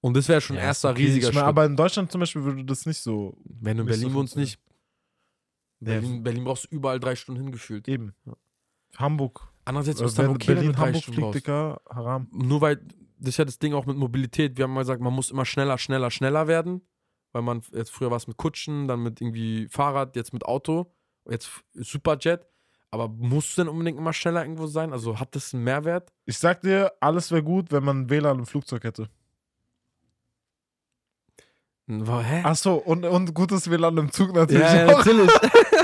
Und 0.01 0.15
das 0.17 0.27
wäre 0.27 0.41
schon 0.41 0.57
ein 0.57 0.61
Ja, 0.61 0.67
erster 0.67 0.89
okay, 0.91 1.05
riesiger 1.05 1.31
Schritt. 1.31 1.43
aber 1.43 1.65
in 1.65 1.75
Deutschland 1.77 2.11
zum 2.11 2.19
Beispiel 2.19 2.43
würde 2.43 2.63
das 2.65 2.85
nicht 2.85 2.99
so 3.01 3.37
Wenn 3.45 3.77
du 3.77 3.83
in 3.83 3.87
nicht 3.89 3.97
Berlin 3.97 4.13
so 4.13 4.19
wohnst, 4.19 4.35
nicht. 4.35 4.59
Berlin, 5.79 6.23
Berlin 6.23 6.43
brauchst 6.43 6.65
du 6.65 6.75
überall 6.75 6.99
drei 6.99 7.15
Stunden 7.15 7.41
hingefühlt. 7.41 7.87
eben. 7.87 8.13
Hamburg. 8.97 9.48
Andererseits 9.69 10.01
Äh, 10.01 10.05
ist 10.05 10.17
dann 10.17 10.25
wenn 10.29 10.35
okay, 10.35 10.53
Berlin 10.55 10.77
Hamburg 10.77 11.03
fliegt. 11.03 11.35
Dicker, 11.35 11.79
haram. 11.87 12.27
Nur 12.31 12.59
weil, 12.61 12.77
das 13.19 13.29
ist 13.29 13.37
ja 13.37 13.45
das 13.45 13.59
Ding 13.59 13.75
auch 13.75 13.85
mit 13.85 13.97
Mobilität. 13.97 14.57
Wir 14.57 14.63
haben 14.63 14.73
mal 14.73 14.81
gesagt, 14.81 14.99
man 14.99 15.13
muss 15.13 15.29
immer 15.29 15.45
schneller, 15.45 15.77
schneller, 15.77 16.09
schneller 16.09 16.47
werden. 16.47 16.81
Weil 17.33 17.43
man, 17.43 17.61
jetzt 17.73 17.91
früher 17.91 18.09
war 18.09 18.17
es 18.17 18.27
mit 18.27 18.37
Kutschen, 18.37 18.87
dann 18.87 19.03
mit 19.03 19.21
irgendwie 19.21 19.67
Fahrrad, 19.67 20.15
jetzt 20.15 20.33
mit 20.33 20.43
Auto, 20.43 20.91
jetzt 21.29 21.51
Superjet. 21.75 22.47
Aber 22.89 23.07
musst 23.07 23.55
du 23.55 23.61
denn 23.61 23.69
unbedingt 23.69 23.99
immer 23.99 24.11
schneller 24.13 24.41
irgendwo 24.41 24.65
sein? 24.65 24.91
Also 24.91 25.19
hat 25.19 25.35
das 25.35 25.53
einen 25.53 25.63
Mehrwert? 25.63 26.11
Ich 26.25 26.39
sag 26.39 26.61
dir, 26.61 26.91
alles 26.99 27.29
wäre 27.29 27.43
gut, 27.43 27.71
wenn 27.71 27.83
man 27.83 28.09
WLAN 28.09 28.39
im 28.39 28.45
Flugzeug 28.47 28.83
hätte. 28.83 29.07
Hä? 31.87 32.41
Achso, 32.43 32.73
und, 32.75 33.05
und 33.05 33.35
gutes 33.35 33.69
WLAN 33.69 33.97
im 33.97 34.11
Zug 34.11 34.33
natürlich 34.33 34.63
ja, 34.63 34.87
ja, 34.87 34.97
natürlich. 34.97 35.29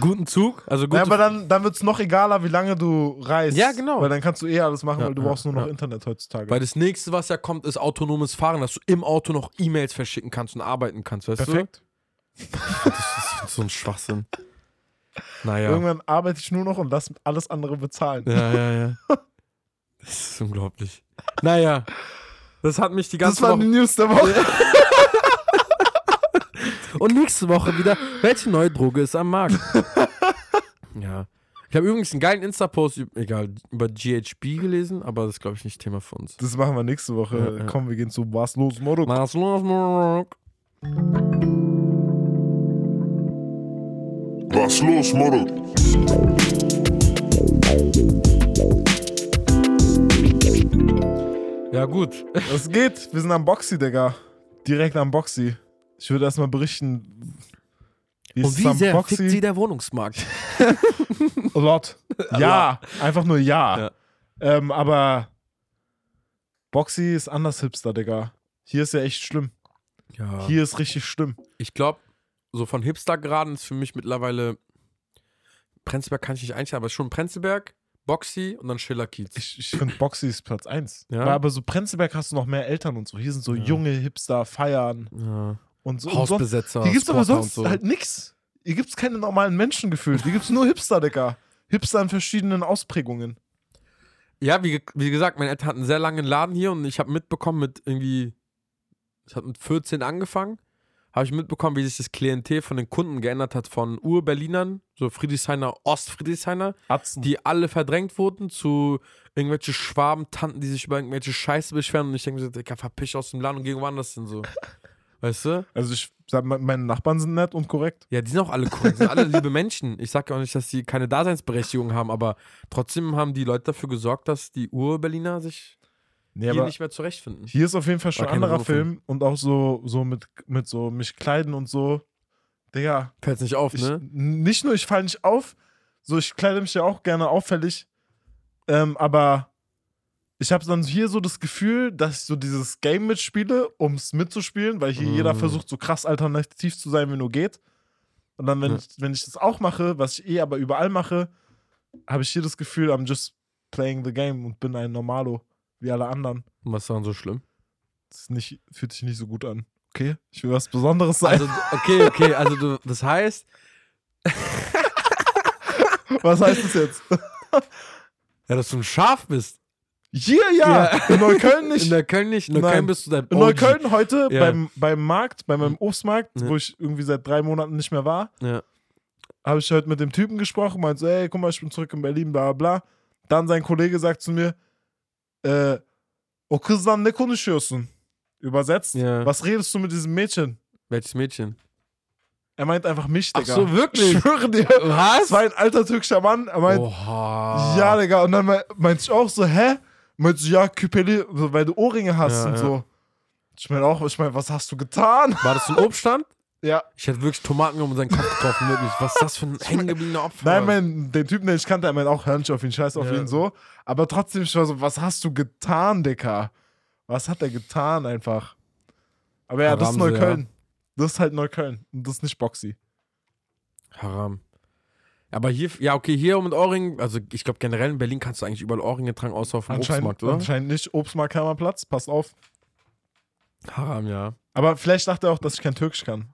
Guten 0.00 0.26
Zug, 0.26 0.62
also 0.66 0.86
gute 0.86 0.96
Ja, 0.96 1.02
aber 1.02 1.16
dann, 1.16 1.48
dann 1.48 1.62
wird 1.64 1.76
es 1.76 1.82
noch 1.82 2.00
egaler, 2.00 2.42
wie 2.42 2.48
lange 2.48 2.74
du 2.74 3.20
reist. 3.20 3.56
Ja, 3.56 3.72
genau. 3.72 4.00
Weil 4.00 4.08
dann 4.08 4.20
kannst 4.20 4.42
du 4.42 4.46
eh 4.46 4.60
alles 4.60 4.82
machen, 4.82 5.00
Ja, 5.00 5.06
weil 5.06 5.14
du 5.14 5.22
ja, 5.22 5.28
brauchst 5.28 5.44
nur 5.44 5.54
noch 5.54 5.64
ja. 5.64 5.68
Internet 5.68 6.04
heutzutage. 6.06 6.50
Weil 6.50 6.60
das 6.60 6.76
nächste, 6.76 7.12
was 7.12 7.28
ja 7.28 7.36
kommt, 7.36 7.64
ist 7.64 7.76
autonomes 7.76 8.34
Fahren, 8.34 8.60
dass 8.60 8.74
du 8.74 8.80
im 8.86 9.04
Auto 9.04 9.32
noch 9.32 9.50
E-Mails 9.58 9.92
verschicken 9.92 10.30
kannst 10.30 10.54
und 10.56 10.60
arbeiten 10.62 11.04
kannst, 11.04 11.28
weißt 11.28 11.44
Perfekt. 11.44 11.82
du? 12.38 12.44
Das 12.84 13.42
ist 13.50 13.54
so 13.54 13.62
ein 13.62 13.70
Schwachsinn. 13.70 14.26
Naja. 15.44 15.70
Irgendwann 15.70 16.02
arbeite 16.06 16.40
ich 16.40 16.52
nur 16.52 16.64
noch 16.64 16.78
und 16.78 16.90
lass 16.90 17.10
alles 17.24 17.48
andere 17.48 17.76
bezahlen. 17.76 18.24
Ja, 18.26 18.52
ja, 18.52 18.72
ja. 18.72 18.96
Das 20.00 20.30
ist 20.32 20.40
unglaublich. 20.40 21.02
Naja. 21.42 21.84
Das 22.62 22.78
hat 22.78 22.92
mich 22.92 23.08
die 23.08 23.18
das 23.18 23.28
ganze 23.36 23.42
war 23.42 23.56
die 23.56 23.66
Woche. 23.66 23.76
News 23.76 23.96
der 23.96 24.08
Woche. 24.10 24.34
Und 26.98 27.14
nächste 27.14 27.48
Woche 27.48 27.76
wieder, 27.78 27.96
welche 28.22 28.50
neue 28.50 28.70
Droge 28.70 29.02
ist 29.02 29.16
am 29.16 29.30
Markt? 29.30 29.58
ja. 31.00 31.26
Ich 31.68 31.74
habe 31.74 31.88
übrigens 31.88 32.12
einen 32.12 32.20
geilen 32.20 32.42
Insta-Post, 32.42 33.06
egal, 33.16 33.50
über 33.70 33.88
GHB 33.88 34.60
gelesen, 34.60 35.02
aber 35.02 35.26
das 35.26 35.34
ist, 35.34 35.40
glaube 35.40 35.56
ich, 35.56 35.64
nicht 35.64 35.80
Thema 35.80 36.00
für 36.00 36.16
uns. 36.16 36.36
Das 36.36 36.56
machen 36.56 36.76
wir 36.76 36.84
nächste 36.84 37.16
Woche. 37.16 37.38
Ja, 37.38 37.58
ja. 37.58 37.64
Komm, 37.64 37.88
wir 37.88 37.96
gehen 37.96 38.10
zu 38.10 38.24
Was 38.32 38.56
los, 38.56 38.80
Moruk. 38.80 39.08
Was 39.08 39.34
los, 39.34 39.62
Mark? 39.62 40.36
Was 44.52 44.80
los, 44.80 45.12
Moro? 45.12 45.44
Ja, 51.72 51.84
gut. 51.84 52.24
Was 52.52 52.70
geht? 52.70 53.12
Wir 53.12 53.20
sind 53.20 53.32
am 53.32 53.44
Boxy, 53.44 53.76
Digga. 53.76 54.14
Direkt 54.66 54.96
am 54.96 55.10
Boxy. 55.10 55.56
Ich 55.98 56.10
würde 56.10 56.24
erstmal 56.24 56.48
berichten, 56.48 57.34
wie 58.34 58.42
Und 58.44 58.50
ist 58.50 58.58
wie 58.58 58.72
sehr 58.74 58.92
Boxy? 58.92 59.16
fickt 59.16 59.30
sie 59.30 59.40
der 59.40 59.56
Wohnungsmarkt? 59.56 60.24
A 61.54 61.58
lot. 61.58 61.96
Ja, 62.38 62.80
einfach 63.00 63.24
nur 63.24 63.38
ja. 63.38 63.78
Ja. 63.78 63.90
Ähm, 64.40 64.70
aber 64.70 65.28
Boxy 66.70 67.14
ist 67.14 67.28
anders 67.28 67.60
Hipster, 67.60 67.94
Digga. 67.94 68.32
Hier 68.64 68.82
ist 68.82 68.92
ja 68.92 69.00
echt 69.00 69.22
schlimm. 69.22 69.50
Ja. 70.12 70.46
Hier 70.46 70.62
ist 70.62 70.78
richtig 70.78 71.04
schlimm. 71.04 71.36
Ich 71.58 71.72
glaube, 71.74 71.98
so 72.52 72.66
von 72.66 72.82
Hipster-Graden 72.82 73.54
ist 73.54 73.64
für 73.64 73.74
mich 73.74 73.94
mittlerweile. 73.94 74.58
Prenzlberg 75.84 76.20
kann 76.22 76.36
ich 76.36 76.42
nicht 76.42 76.54
einstellen, 76.54 76.82
aber 76.82 76.88
schon 76.88 77.10
Prenzlberg, 77.10 77.74
Boxy 78.06 78.56
und 78.60 78.68
dann 78.68 78.78
Schiller-Kiez. 78.78 79.36
Ich, 79.36 79.58
ich 79.58 79.70
finde 79.70 79.94
Boxy 79.96 80.26
ist 80.28 80.42
Platz 80.42 80.66
1. 80.66 81.06
Ja? 81.10 81.24
Aber 81.26 81.48
so 81.50 81.62
Prenzlberg 81.62 82.14
hast 82.14 82.32
du 82.32 82.36
noch 82.36 82.46
mehr 82.46 82.66
Eltern 82.66 82.96
und 82.96 83.06
so. 83.08 83.18
Hier 83.18 83.32
sind 83.32 83.42
so 83.42 83.54
Ja. 83.54 83.62
junge 83.64 83.90
Hipster, 83.90 84.44
feiern 84.44 85.08
Ja. 85.12 85.58
Und 85.86 86.00
so. 86.00 86.12
Hausbesetzer. 86.12 86.82
hier 86.82 86.92
gibt's 86.94 87.08
aber 87.08 87.22
Squatter 87.24 87.42
sonst 87.42 87.54
so. 87.54 87.68
halt 87.68 87.84
nix. 87.84 88.34
Hier 88.64 88.74
gibt's 88.74 88.96
keine 88.96 89.18
normalen 89.18 89.56
Menschen 89.56 89.88
gefühlt. 89.88 90.24
Hier 90.24 90.32
gibt's 90.32 90.50
nur 90.50 90.66
Hipster, 90.66 91.00
Digga. 91.00 91.36
Hipster 91.68 92.02
in 92.02 92.08
verschiedenen 92.08 92.64
Ausprägungen. 92.64 93.38
Ja, 94.40 94.64
wie, 94.64 94.82
wie 94.94 95.10
gesagt, 95.12 95.38
meine 95.38 95.50
Eltern 95.50 95.68
hatten 95.68 95.78
einen 95.78 95.86
sehr 95.86 96.00
langen 96.00 96.24
Laden 96.24 96.56
hier 96.56 96.72
und 96.72 96.84
ich 96.84 96.98
habe 96.98 97.12
mitbekommen 97.12 97.60
mit 97.60 97.82
irgendwie, 97.84 98.34
es 99.26 99.36
hat 99.36 99.44
mit 99.44 99.58
14 99.58 100.02
angefangen, 100.02 100.58
habe 101.12 101.24
ich 101.24 101.30
mitbekommen, 101.30 101.76
wie 101.76 101.84
sich 101.84 101.96
das 101.98 102.10
Klientel 102.10 102.62
von 102.62 102.76
den 102.76 102.90
Kunden 102.90 103.20
geändert 103.20 103.54
hat 103.54 103.68
von 103.68 104.00
Ur-Berlinern, 104.02 104.82
so 104.96 105.08
Friedrichshainer, 105.08 105.72
Ost-Friedrichshainer, 105.84 106.74
die 107.14 107.46
alle 107.46 107.68
verdrängt 107.68 108.18
wurden 108.18 108.50
zu 108.50 108.98
irgendwelche 109.36 109.72
Schwabentanten, 109.72 110.60
die 110.60 110.68
sich 110.68 110.84
über 110.84 110.96
irgendwelche 110.96 111.32
Scheiße 111.32 111.76
beschweren 111.76 112.08
und 112.08 112.16
ich 112.16 112.24
denke 112.24 112.40
mir 112.40 112.46
so, 112.46 112.50
Digga, 112.50 112.74
verpiss 112.74 113.14
aus 113.14 113.30
dem 113.30 113.40
Laden 113.40 113.58
und 113.58 113.62
geh 113.62 113.76
woanders 113.76 114.14
hin 114.14 114.26
so. 114.26 114.42
Weißt 115.26 115.44
du? 115.44 115.66
Also 115.74 115.92
ich 115.92 116.10
sag, 116.30 116.44
me- 116.44 116.58
meine 116.58 116.84
Nachbarn 116.84 117.18
sind 117.18 117.34
nett 117.34 117.54
und 117.54 117.66
korrekt. 117.68 118.06
Ja, 118.10 118.22
die 118.22 118.30
sind 118.30 118.40
auch 118.40 118.50
alle 118.50 118.68
cool, 118.80 118.90
die 118.92 118.96
sind 118.98 119.08
alle 119.10 119.24
liebe 119.24 119.50
Menschen. 119.50 119.98
Ich 119.98 120.10
sage 120.12 120.26
ja 120.30 120.36
auch 120.36 120.40
nicht, 120.40 120.54
dass 120.54 120.68
die 120.68 120.84
keine 120.84 121.08
Daseinsberechtigung 121.08 121.92
haben, 121.94 122.10
aber 122.10 122.36
trotzdem 122.70 123.16
haben 123.16 123.34
die 123.34 123.44
Leute 123.44 123.64
dafür 123.64 123.88
gesorgt, 123.88 124.28
dass 124.28 124.52
die 124.52 124.68
Ur-Berliner 124.70 125.40
sich 125.40 125.78
Nee, 126.34 126.52
hier 126.52 126.64
nicht 126.64 126.80
mehr 126.80 126.90
zurechtfinden. 126.90 127.46
hier 127.46 127.64
ist 127.64 127.74
auf 127.74 127.86
jeden 127.86 127.98
Fall 127.98 128.12
schon 128.12 128.26
ein 128.26 128.34
anderer 128.34 128.52
Wohnung. 128.52 128.64
Film 128.66 129.02
und 129.06 129.22
auch 129.22 129.36
so, 129.36 129.80
so 129.86 130.04
mit, 130.04 130.26
mit 130.46 130.68
so 130.68 130.90
mich 130.90 131.16
kleiden 131.16 131.54
und 131.54 131.66
so. 131.68 132.02
Digga, 132.74 133.14
Fällt 133.22 133.40
nicht 133.40 133.54
auf, 133.54 133.72
ich, 133.74 133.80
ne? 133.82 133.98
nicht 134.12 134.62
nur 134.64 134.74
ich 134.74 134.84
falle 134.86 135.04
nicht 135.04 135.24
auf, 135.24 135.56
so 136.02 136.18
ich 136.18 136.36
kleide 136.36 136.60
mich 136.60 136.74
ja 136.74 136.82
auch 136.82 137.02
gerne 137.02 137.28
auffällig, 137.28 137.86
ähm, 138.68 138.96
aber 138.98 139.50
ich 140.38 140.52
habe 140.52 140.64
dann 140.66 140.82
hier 140.82 141.08
so 141.08 141.20
das 141.20 141.40
Gefühl, 141.40 141.90
dass 141.92 142.20
ich 142.20 142.24
so 142.26 142.36
dieses 142.36 142.80
Game 142.80 143.06
mitspiele, 143.06 143.68
um 143.78 143.94
es 143.94 144.12
mitzuspielen, 144.12 144.80
weil 144.80 144.92
hier 144.92 145.06
jeder 145.10 145.34
Mhm. 145.34 145.38
versucht, 145.38 145.68
so 145.68 145.76
krass 145.76 146.04
alternativ 146.06 146.76
zu 146.76 146.90
sein, 146.90 147.10
wie 147.10 147.16
nur 147.16 147.30
geht. 147.30 147.60
Und 148.36 148.46
dann, 148.46 148.60
wenn, 148.60 148.72
Ja. 148.72 148.78
ich, 148.78 148.88
wenn 148.98 149.12
ich 149.12 149.24
das 149.24 149.36
auch 149.36 149.60
mache, 149.60 149.96
was 149.98 150.18
ich 150.18 150.28
eh 150.28 150.40
aber 150.40 150.58
überall 150.58 150.90
mache, 150.90 151.30
habe 152.06 152.22
ich 152.22 152.28
hier 152.30 152.42
das 152.42 152.56
Gefühl, 152.58 152.90
I'm 152.92 153.06
just 153.06 153.34
playing 153.70 154.04
the 154.04 154.12
game 154.12 154.44
und 154.44 154.60
bin 154.60 154.76
ein 154.76 154.92
Normalo, 154.92 155.42
wie 155.80 155.90
alle 155.90 156.06
anderen. 156.08 156.44
Und 156.64 156.72
Was 156.72 156.82
ist 156.82 156.90
daran 156.90 157.04
so 157.04 157.14
schlimm? 157.14 157.40
Das 158.10 158.28
nicht, 158.28 158.60
fühlt 158.72 158.92
sich 158.92 159.02
nicht 159.04 159.16
so 159.16 159.26
gut 159.26 159.44
an. 159.44 159.64
Okay? 159.94 160.16
Ich 160.30 160.42
will 160.44 160.50
was 160.52 160.68
Besonderes 160.68 161.18
sein. 161.18 161.40
Also, 161.40 161.48
okay, 161.72 162.04
okay, 162.06 162.34
also 162.34 162.56
du, 162.56 162.78
das 162.84 163.02
heißt, 163.02 163.46
was 166.22 166.40
heißt 166.40 166.64
das 166.64 166.74
jetzt? 166.74 167.02
ja, 168.48 168.56
dass 168.56 168.68
du 168.68 168.76
ein 168.76 168.84
Schaf 168.84 169.26
bist. 169.26 169.60
Hier 170.18 170.42
ja, 170.58 170.84
Ja. 170.84 171.14
in 171.14 171.20
Neukölln 171.20 171.68
nicht. 171.68 171.84
In 171.86 171.90
Neukölln 171.90 172.30
nicht. 172.30 172.48
In 172.48 172.54
Neukölln 172.54 172.74
Nein. 172.74 172.86
bist 172.86 173.06
du 173.06 173.10
dein 173.10 173.26
In 173.26 173.36
OG. 173.36 173.40
Neukölln 173.40 173.90
heute 173.90 174.28
Ja. 174.30 174.40
beim, 174.40 174.70
beim 174.76 175.04
Markt, 175.04 175.46
bei 175.46 175.56
meinem 175.56 175.76
Obstmarkt, 175.78 176.30
Ja. 176.40 176.48
wo 176.48 176.56
ich 176.56 176.74
irgendwie 176.78 177.02
seit 177.02 177.26
drei 177.26 177.42
Monaten 177.42 177.76
nicht 177.76 177.90
mehr 177.92 178.04
war, 178.04 178.30
Ja. 178.40 178.62
habe 179.44 179.58
ich 179.58 179.70
heute 179.70 179.88
mit 179.88 180.00
dem 180.00 180.10
Typen 180.12 180.38
gesprochen, 180.38 180.80
meinte 180.80 181.00
so, 181.00 181.06
ey, 181.06 181.28
guck 181.28 181.40
mal, 181.40 181.50
ich 181.50 181.60
bin 181.60 181.70
zurück 181.70 181.92
in 181.92 182.02
Berlin, 182.02 182.32
bla 182.32 182.52
bla 182.52 182.78
bla. 182.78 182.82
Dann 183.28 183.46
sein 183.48 183.62
Kollege 183.62 183.98
sagt 183.98 184.22
zu 184.22 184.32
mir, 184.32 184.54
äh, 185.44 185.78
o 186.48 186.58
kızdan 186.58 187.02
ne 187.02 187.12
konuşuyorsun? 187.12 187.88
Übersetzt, 188.40 188.94
Ja. 188.94 189.24
was 189.26 189.44
redest 189.44 189.74
du 189.74 189.78
mit 189.78 189.90
diesem 189.92 190.14
Mädchen? 190.14 190.58
Welches 190.88 191.14
Mädchen? 191.14 191.56
Er 192.56 192.64
meint 192.64 192.86
einfach 192.86 193.08
mich, 193.08 193.30
Ach 193.34 193.40
Digga. 193.40 193.54
so, 193.54 193.70
wirklich? 193.72 194.14
Ich 194.14 194.20
schwöre 194.20 194.48
dir. 194.48 194.66
Was? 194.84 195.18
Das 195.20 195.32
war 195.32 195.40
ein 195.40 195.52
alter 195.56 195.84
türkischer 195.84 196.20
Mann. 196.22 196.48
Er 196.48 196.58
meint, 196.60 196.80
Oha. 196.80 197.76
ja, 197.76 198.00
Digga. 198.00 198.22
Und 198.22 198.32
dann 198.32 198.46
me- 198.46 198.64
meinte 198.76 199.02
ich 199.02 199.10
auch 199.10 199.28
so, 199.28 199.44
hä? 199.44 199.76
Meinte 200.16 200.40
so, 200.40 200.48
ja, 200.48 200.68
Küpeli, 200.68 201.24
so, 201.32 201.52
weil 201.52 201.64
du 201.64 201.74
Ohrringe 201.76 202.16
hast 202.16 202.44
Ja, 202.44 202.46
und 202.46 202.52
ja. 202.52 202.58
so. 202.58 202.84
Ich 203.58 203.70
meine 203.70 203.84
auch, 203.86 204.00
ich 204.02 204.18
meine, 204.18 204.34
was 204.34 204.50
hast 204.50 204.70
du 204.72 204.76
getan? 204.76 205.34
War 205.42 205.54
das 205.54 205.68
ein 205.68 205.76
Obststand? 205.76 206.24
Ja. 206.62 206.82
Ich 206.96 207.06
hätte 207.06 207.20
wirklich 207.20 207.42
Tomaten 207.42 207.80
und 207.80 207.94
seinen 207.96 208.08
Kopf 208.08 208.28
getroffen, 208.40 208.68
wirklich. 208.70 208.90
Was 208.98 209.14
ist 209.14 209.22
das 209.22 209.36
für 209.36 209.46
ein 209.46 209.58
hängengebliebener 209.62 210.24
Opfer? 210.24 210.44
Nein, 210.44 210.64
mein, 210.66 211.12
den 211.12 211.26
Typen, 211.26 211.46
den 211.46 211.54
ich 211.56 211.66
kannte, 211.66 211.86
er 211.86 211.92
meint 211.92 212.08
auch, 212.08 212.24
hör 212.26 212.38
nicht 212.38 212.50
auf 212.50 212.64
ihn, 212.64 212.72
scheiß 212.72 212.96
auf 212.96 213.06
Ja. 213.06 213.12
ihn 213.14 213.28
so. 213.28 213.52
Aber 213.84 214.08
trotzdem, 214.08 214.42
ich 214.42 214.56
war 214.56 214.64
so, 214.64 214.80
was 214.80 214.98
hast 214.98 215.22
du 215.22 215.32
getan, 215.32 216.02
Dicker? 216.02 216.50
Was 217.06 217.28
hat 217.28 217.42
er 217.42 217.50
getan 217.50 218.06
einfach? 218.06 218.56
Aber 219.46 219.62
ja, 219.62 219.76
das 219.76 219.90
ist 219.90 219.96
Neukölln. 219.96 220.48
Das 220.96 221.12
ist 221.12 221.20
halt 221.20 221.34
Neukölln. 221.34 221.84
Und 221.92 222.06
das 222.06 222.14
ist 222.14 222.22
nicht 222.24 222.38
Boxy. 222.38 222.74
Haram. 223.92 224.40
Aber 225.30 225.50
hier, 225.50 225.70
ja, 225.80 225.94
okay, 225.94 226.16
hier 226.16 226.40
mit 226.40 226.52
Ohrringen, 226.52 227.00
also 227.00 227.18
ich 227.32 227.44
glaube 227.44 227.58
generell 227.58 227.90
in 227.90 227.98
Berlin 227.98 228.20
kannst 228.20 228.42
du 228.42 228.46
eigentlich 228.46 228.62
überall 228.62 228.80
Ohrringe 228.80 229.14
tragen, 229.14 229.34
außer 229.34 229.58
auf 229.58 229.66
dem 229.66 229.76
Obstmarkt, 229.76 230.22
oder? 230.22 230.34
anscheinend 230.34 230.68
nicht. 230.68 230.94
Obstmarkt 230.94 231.32
Kammerplatz, 231.32 231.84
passt 231.84 232.08
auf. 232.08 232.34
Haram, 233.70 234.06
ja. 234.06 234.34
Aber 234.54 234.76
vielleicht 234.76 235.08
dachte 235.08 235.26
er 235.26 235.32
auch, 235.32 235.38
dass 235.38 235.54
ich 235.54 235.60
kein 235.60 235.74
Türkisch 235.74 236.04
kann. 236.04 236.30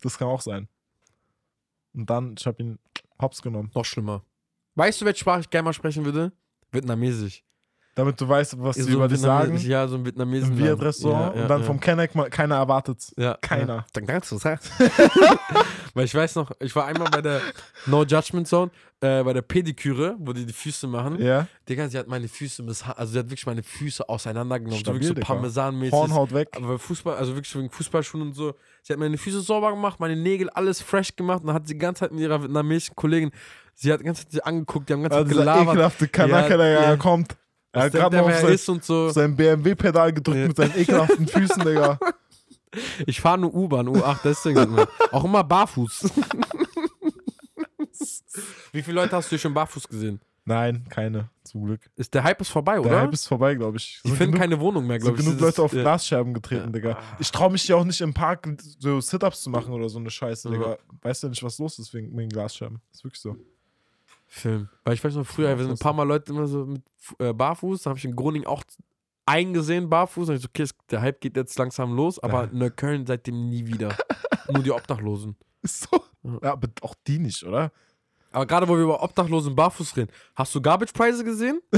Das 0.00 0.18
kann 0.18 0.28
auch 0.28 0.40
sein. 0.40 0.68
Und 1.94 2.08
dann, 2.10 2.34
ich 2.38 2.46
habe 2.46 2.62
ihn 2.62 2.78
hops 3.20 3.42
genommen. 3.42 3.70
Noch 3.74 3.84
schlimmer. 3.84 4.24
Weißt 4.74 5.00
du, 5.00 5.04
welche 5.04 5.20
Sprache 5.20 5.40
ich 5.40 5.50
gerne 5.50 5.64
mal 5.64 5.72
sprechen 5.72 6.04
würde? 6.04 6.32
Vietnamesisch. 6.72 7.44
Damit 7.96 8.20
du 8.20 8.28
weißt, 8.28 8.56
was 8.60 8.74
sie 8.76 8.90
über 8.90 9.06
dich 9.06 9.20
sagen. 9.20 9.56
Ja, 9.58 9.86
so 9.86 9.94
ein 9.96 10.04
Vietnamesen. 10.04 10.52
Im 10.52 10.58
Viet-Restaurant. 10.58 11.34
Ja, 11.34 11.36
ja, 11.36 11.42
und 11.42 11.48
dann 11.48 11.60
ja. 11.60 11.66
vom 11.66 11.78
Kenneck, 11.78 12.14
mal- 12.16 12.28
keiner 12.28 12.56
erwartet's. 12.56 13.14
Ja, 13.16 13.38
Keiner. 13.40 13.74
Ja. 13.76 13.86
Dann 13.92 14.06
kannst 14.06 14.32
du 14.32 14.38
sagen. 14.38 14.58
Weil 15.94 16.04
ich 16.06 16.14
weiß 16.14 16.34
noch, 16.34 16.50
ich 16.58 16.74
war 16.74 16.86
einmal 16.86 17.08
bei 17.10 17.22
der 17.22 17.40
No 17.86 18.02
Judgment 18.04 18.48
Zone, 18.48 18.72
äh, 19.00 19.22
bei 19.22 19.32
der 19.32 19.42
Pediküre, 19.42 20.16
wo 20.18 20.32
die 20.32 20.44
die 20.44 20.52
Füße 20.52 20.88
machen. 20.88 21.22
Ja. 21.22 21.46
Digga, 21.68 21.88
sie 21.88 21.96
hat 21.96 22.08
meine 22.08 22.26
Füße, 22.26 22.64
also 22.96 23.12
sie 23.12 23.18
hat 23.20 23.26
wirklich 23.26 23.46
meine 23.46 23.62
Füße 23.62 24.08
auseinandergenommen. 24.08 24.80
Stabil, 24.80 25.02
so 25.04 25.08
wirklich 25.10 25.26
so. 25.28 25.32
Parmesanmäßig. 25.34 25.92
Hornhaut 25.92 26.32
weg. 26.34 26.48
Aber 26.56 26.78
Fußball, 26.80 27.16
also 27.16 27.36
wirklich 27.36 27.54
wegen 27.54 27.70
Fußballschuhen 27.70 28.22
und 28.22 28.34
so. 28.34 28.54
Sie 28.82 28.92
hat 28.92 28.98
meine 28.98 29.16
Füße 29.16 29.40
sauber 29.40 29.70
gemacht, 29.70 30.00
meine 30.00 30.16
Nägel, 30.16 30.50
alles 30.50 30.82
fresh 30.82 31.14
gemacht. 31.14 31.42
Und 31.42 31.46
dann 31.46 31.54
hat 31.56 31.68
sie 31.68 31.74
die 31.74 31.78
ganze 31.78 32.00
Zeit 32.00 32.10
mit 32.12 32.22
ihrer 32.22 32.42
vietnamesischen 32.42 32.96
Kollegin, 32.96 33.30
sie 33.74 33.92
hat 33.92 34.00
die 34.00 34.04
ganze 34.04 34.24
Zeit 34.24 34.32
sie 34.32 34.42
angeguckt, 34.44 34.88
die 34.88 34.94
haben 34.94 35.04
die 35.04 35.08
ganze 35.10 35.18
Also 35.18 35.28
Zeit 35.28 35.34
dieser 35.36 35.52
gelabert. 35.52 35.74
ekelhafte 35.74 36.08
Kanake, 36.08 36.50
Ja, 36.50 36.56
der 36.56 36.82
ja. 36.90 36.96
kommt. 36.96 37.36
Er 37.74 37.82
hat 37.84 37.92
der, 37.94 38.00
gerade 38.00 38.16
der 38.16 38.22
noch 38.26 38.30
auf 38.34 38.40
sein, 38.40 38.52
ist 38.54 38.68
und 38.68 38.84
so. 38.84 39.08
sein 39.10 39.34
BMW-Pedal 39.36 40.12
gedrückt 40.12 40.38
Ja. 40.38 40.46
mit 40.48 40.56
seinen 40.56 40.78
ekelhaften 40.78 41.26
Füßen, 41.26 41.62
Digga. 41.66 41.98
Ich 43.06 43.20
fahre 43.20 43.38
nur 43.38 43.54
U-Bahn, 43.54 43.88
U8, 43.88 44.18
deswegen. 44.24 44.58
immer. 44.62 44.88
Auch 45.12 45.24
immer 45.24 45.44
barfuß. 45.44 46.10
Wie 48.72 48.82
viele 48.82 48.96
Leute 49.00 49.16
hast 49.16 49.26
du 49.26 49.30
hier 49.30 49.38
schon 49.38 49.54
barfuß 49.54 49.86
gesehen? 49.88 50.20
Nein, 50.46 50.84
keine, 50.90 51.30
zum 51.42 51.64
Glück. 51.64 51.80
Ist 51.96 52.12
der 52.12 52.22
Hype 52.22 52.38
ist 52.42 52.50
vorbei, 52.50 52.74
Der 52.74 52.82
oder? 52.82 53.00
Hype 53.00 53.14
ist 53.14 53.26
vorbei, 53.26 53.54
glaube 53.54 53.78
ich. 53.78 54.00
Die 54.04 54.08
Sind 54.08 54.16
finden 54.18 54.32
genug, 54.32 54.42
keine 54.42 54.60
Wohnung 54.60 54.86
mehr, 54.86 54.98
glaube 54.98 55.18
ich. 55.18 55.24
genug 55.24 55.40
Leute 55.40 55.62
auf 55.62 55.72
ja. 55.72 55.80
Glasscherben 55.82 56.34
getreten, 56.34 56.70
Digga. 56.72 56.98
Ich 57.18 57.30
traue 57.30 57.50
mich 57.50 57.62
hier 57.62 57.78
auch 57.78 57.84
nicht 57.84 58.00
im 58.02 58.12
Park 58.12 58.46
so 58.78 59.00
Sit-Ups 59.00 59.42
zu 59.42 59.48
machen 59.50 59.72
oder 59.72 59.88
so 59.88 59.98
eine 59.98 60.10
Scheiße, 60.10 60.48
Ja. 60.50 60.54
Digga. 60.54 60.78
Weißt 61.00 61.22
du 61.22 61.28
nicht, 61.30 61.42
was 61.42 61.58
los 61.58 61.78
ist 61.78 61.94
wegen, 61.94 62.14
wegen 62.18 62.28
Glasscherben? 62.28 62.80
Ist 62.92 63.04
wirklich 63.04 63.20
so. 63.22 63.36
Film. 64.34 64.68
Weil 64.84 64.94
ich 64.94 65.04
weiß 65.04 65.14
noch, 65.14 65.26
früher, 65.26 65.56
wir 65.56 65.64
sind 65.64 65.72
ein 65.74 65.78
paar 65.78 65.92
Mal 65.92 66.02
Leute 66.02 66.32
immer 66.32 66.46
so 66.46 66.66
mit 66.66 66.82
äh, 67.18 67.32
barfuß, 67.32 67.82
da 67.82 67.90
habe 67.90 67.98
ich 67.98 68.04
in 68.04 68.16
Groningen 68.16 68.46
auch 68.46 68.62
eingesehen, 69.26 69.88
barfuß. 69.88 70.28
Und 70.28 70.34
ich 70.36 70.42
so, 70.42 70.48
okay, 70.48 70.66
der 70.90 71.00
Hype 71.02 71.20
geht 71.20 71.36
jetzt 71.36 71.58
langsam 71.58 71.94
los, 71.94 72.18
aber 72.18 72.44
Ja. 72.44 72.50
Neukölln 72.52 73.06
seitdem 73.06 73.48
nie 73.48 73.66
wieder. 73.66 73.96
Nur 74.52 74.62
die 74.62 74.72
Obdachlosen. 74.72 75.36
Ist 75.62 75.88
so. 75.90 76.02
Ja. 76.42 76.52
Aber 76.52 76.68
auch 76.82 76.94
die 77.06 77.18
nicht, 77.18 77.42
oder? 77.44 77.70
Aber 78.32 78.46
gerade, 78.46 78.68
wo 78.68 78.76
wir 78.76 78.82
über 78.82 79.02
Obdachlosen 79.02 79.54
barfuß 79.54 79.96
reden, 79.96 80.10
hast 80.34 80.54
du 80.54 80.60
Garbage-Preise 80.60 81.24
gesehen? 81.24 81.60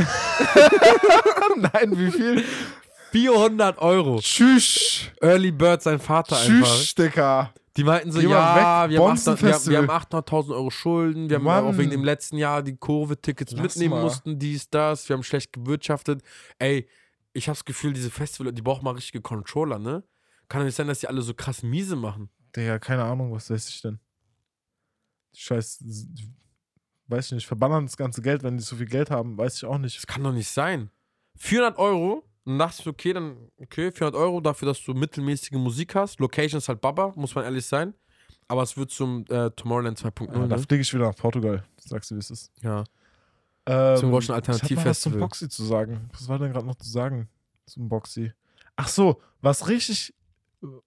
Nein, 1.56 1.98
wie 1.98 2.10
viel? 2.10 2.44
400 3.12 3.78
Euro. 3.78 4.18
Tschüss. 4.20 5.02
Early 5.20 5.52
Bird, 5.52 5.82
sein 5.82 6.00
Vater 6.00 6.36
einfach. 6.38 6.66
Tschüss, 6.76 6.94
Digga. 6.94 7.52
Die 7.76 7.84
meinten 7.84 8.10
so, 8.10 8.20
Geh 8.20 8.28
ja, 8.28 8.84
weg, 8.84 8.90
wir 8.90 8.98
haben, 8.98 9.08
Bonzen 9.08 9.34
800, 9.34 9.66
wir, 9.66 9.70
wir 9.72 9.78
haben 9.78 10.04
800.000 10.06 10.50
Euro 10.54 10.70
Schulden, 10.70 11.28
wir 11.28 11.36
haben 11.36 11.44
Mann. 11.44 11.64
auch 11.64 11.76
wegen 11.76 11.90
dem 11.90 12.04
letzten 12.04 12.38
Jahr 12.38 12.62
die 12.62 12.76
Lass 12.80 13.52
mitnehmen 13.54 13.90
mal. 13.94 14.02
mussten, 14.02 14.38
dies, 14.38 14.70
das, 14.70 15.08
wir 15.08 15.14
haben 15.14 15.22
schlecht 15.22 15.52
gewirtschaftet. 15.52 16.22
Ey, 16.58 16.88
ich 17.32 17.48
habe 17.48 17.56
das 17.56 17.64
Gefühl, 17.64 17.92
diese 17.92 18.10
Festival, 18.10 18.52
die 18.52 18.62
brauchen 18.62 18.84
mal 18.84 18.92
richtige 18.92 19.20
Controller, 19.20 19.78
ne? 19.78 20.02
Kann 20.48 20.60
doch 20.60 20.66
nicht 20.66 20.74
sein, 20.76 20.86
dass 20.86 21.00
die 21.00 21.08
alle 21.08 21.20
so 21.22 21.34
krass 21.34 21.62
miese 21.62 21.96
machen. 21.96 22.30
Digga, 22.54 22.78
keine 22.78 23.04
Ahnung, 23.04 23.32
was 23.32 23.50
weiß 23.50 23.68
ich 23.68 23.82
denn? 23.82 23.98
Scheiß, 25.34 25.84
weiß 27.08 27.26
ich 27.26 27.32
nicht, 27.32 27.46
verballern 27.46 27.84
das 27.84 27.96
ganze 27.96 28.22
Geld, 28.22 28.42
wenn 28.42 28.56
die 28.56 28.62
so 28.62 28.76
viel 28.76 28.86
Geld 28.86 29.10
haben, 29.10 29.36
weiß 29.36 29.56
ich 29.56 29.64
auch 29.64 29.76
nicht. 29.78 29.98
Das 29.98 30.06
kann 30.06 30.22
doch 30.22 30.32
nicht 30.32 30.48
sein. 30.48 30.90
400 31.36 31.78
Euro, 31.78 32.24
dann 32.46 32.58
dachte 32.58 32.80
ich, 32.80 32.86
okay, 32.86 33.12
dann, 33.12 33.36
okay, 33.60 33.90
400 33.90 34.14
Euro 34.18 34.40
dafür, 34.40 34.68
dass 34.68 34.82
du 34.82 34.94
mittelmäßige 34.94 35.52
Musik 35.52 35.94
hast. 35.94 36.20
Location 36.20 36.58
ist 36.58 36.68
halt 36.68 36.80
Baba, 36.80 37.12
muss 37.16 37.34
man 37.34 37.44
ehrlich 37.44 37.66
sein. 37.66 37.92
Aber 38.48 38.62
es 38.62 38.76
wird 38.76 38.92
zum 38.92 39.24
äh, 39.28 39.50
Tomorrowland 39.50 39.98
2.0, 39.98 40.26
Ja, 40.32 40.46
da 40.46 40.56
ne? 40.56 40.62
fliege 40.62 40.80
ich 40.80 40.94
wieder 40.94 41.06
nach 41.08 41.16
Portugal. 41.16 41.64
Sagst 41.78 42.10
du, 42.10 42.14
wie 42.14 42.20
es 42.20 42.30
ist. 42.30 42.52
Ja. 42.62 42.84
Ähm, 43.66 43.96
Zum 43.96 44.12
Deutschen 44.12 44.36
Ich 44.36 44.36
hab 44.36 44.46
noch 44.48 44.54
was 44.54 44.60
zum 44.60 44.62
Alternativfestival. 44.62 45.18
Boxy 45.18 45.48
zu 45.48 45.64
sagen. 45.64 46.08
Was 46.12 46.28
war 46.28 46.38
denn 46.38 46.52
gerade 46.52 46.66
noch 46.66 46.76
zu 46.76 46.88
sagen 46.88 47.28
zum 47.66 47.88
Boxy? 47.88 48.32
Ach 48.76 48.86
so, 48.88 49.20
was 49.40 49.66
richtig 49.68 50.14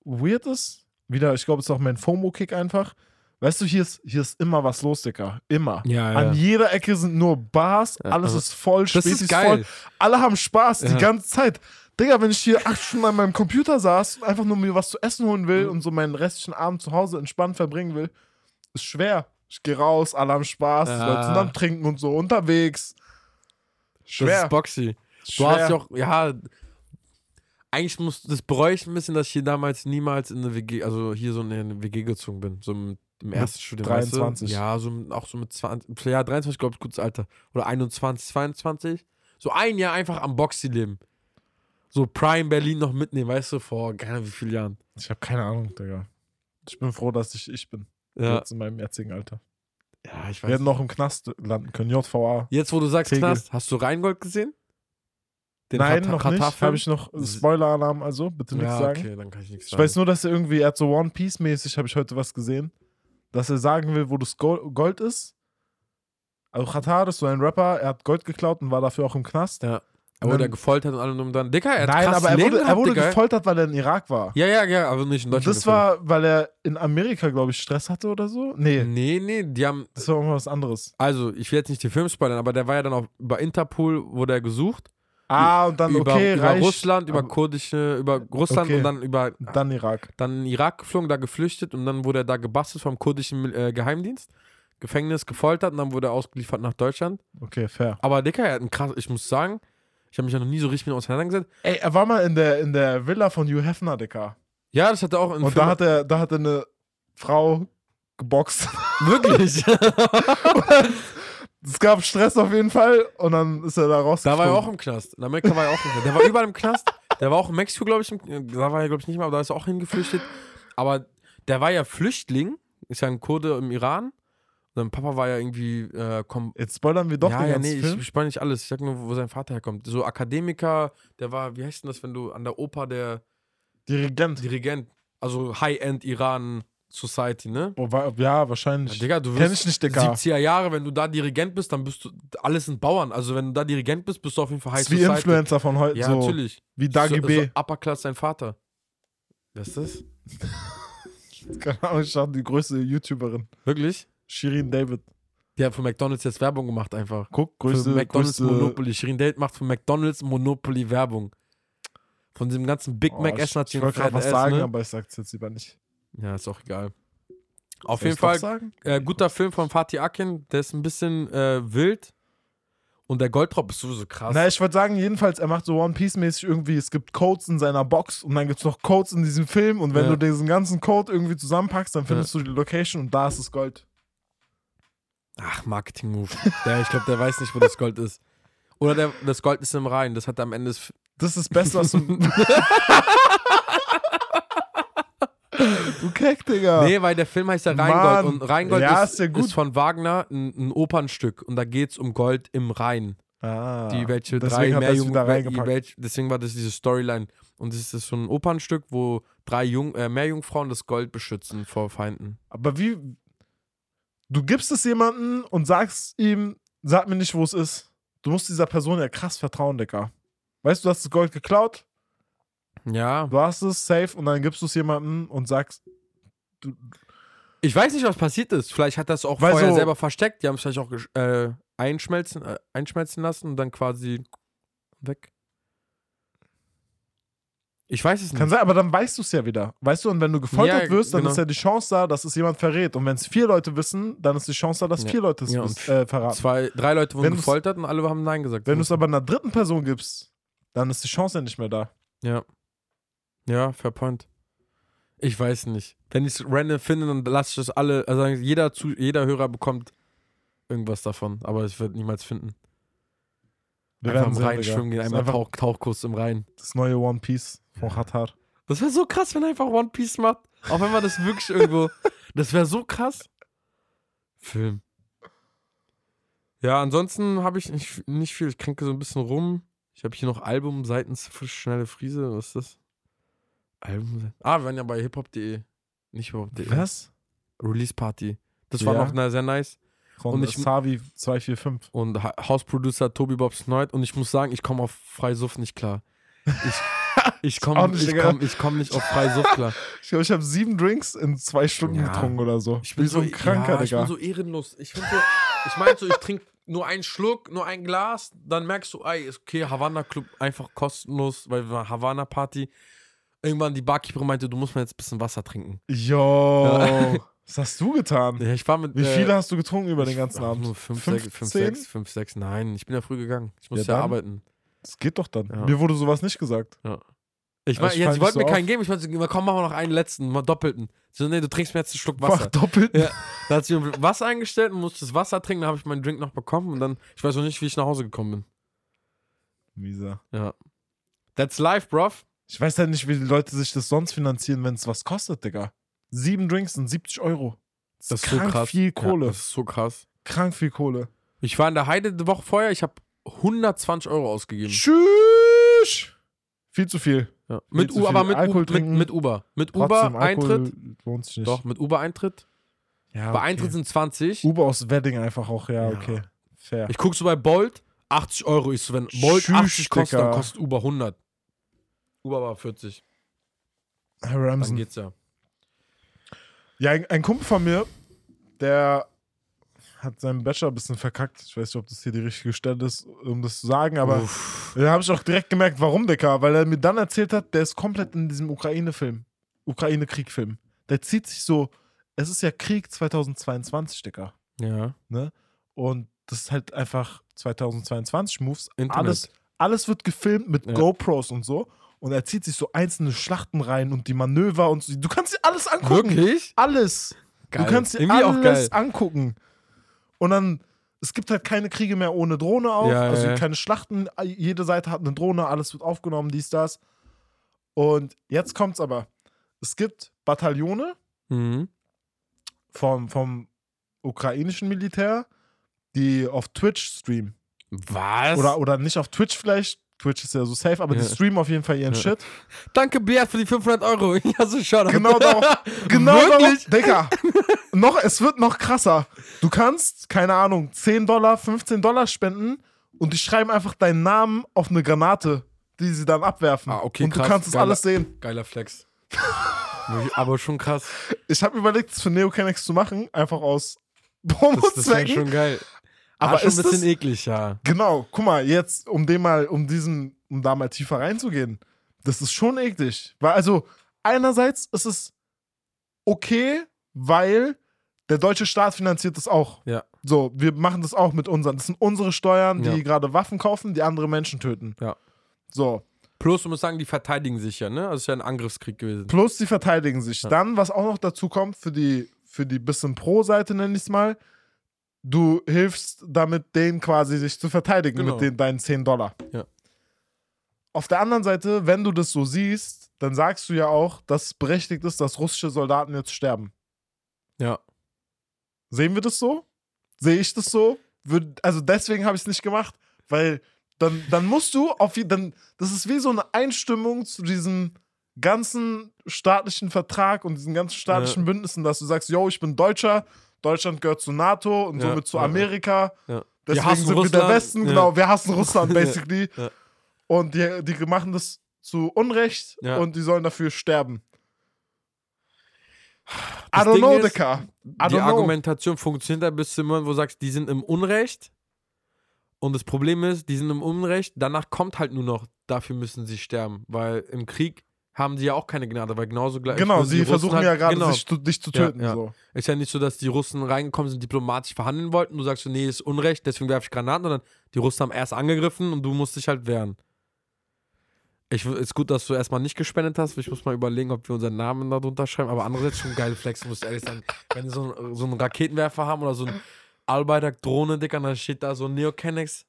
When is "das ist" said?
190.69-191.37, 347.99-348.21, 349.31-349.51, 396.27-396.51, 462.03-462.31, 505.57-505.87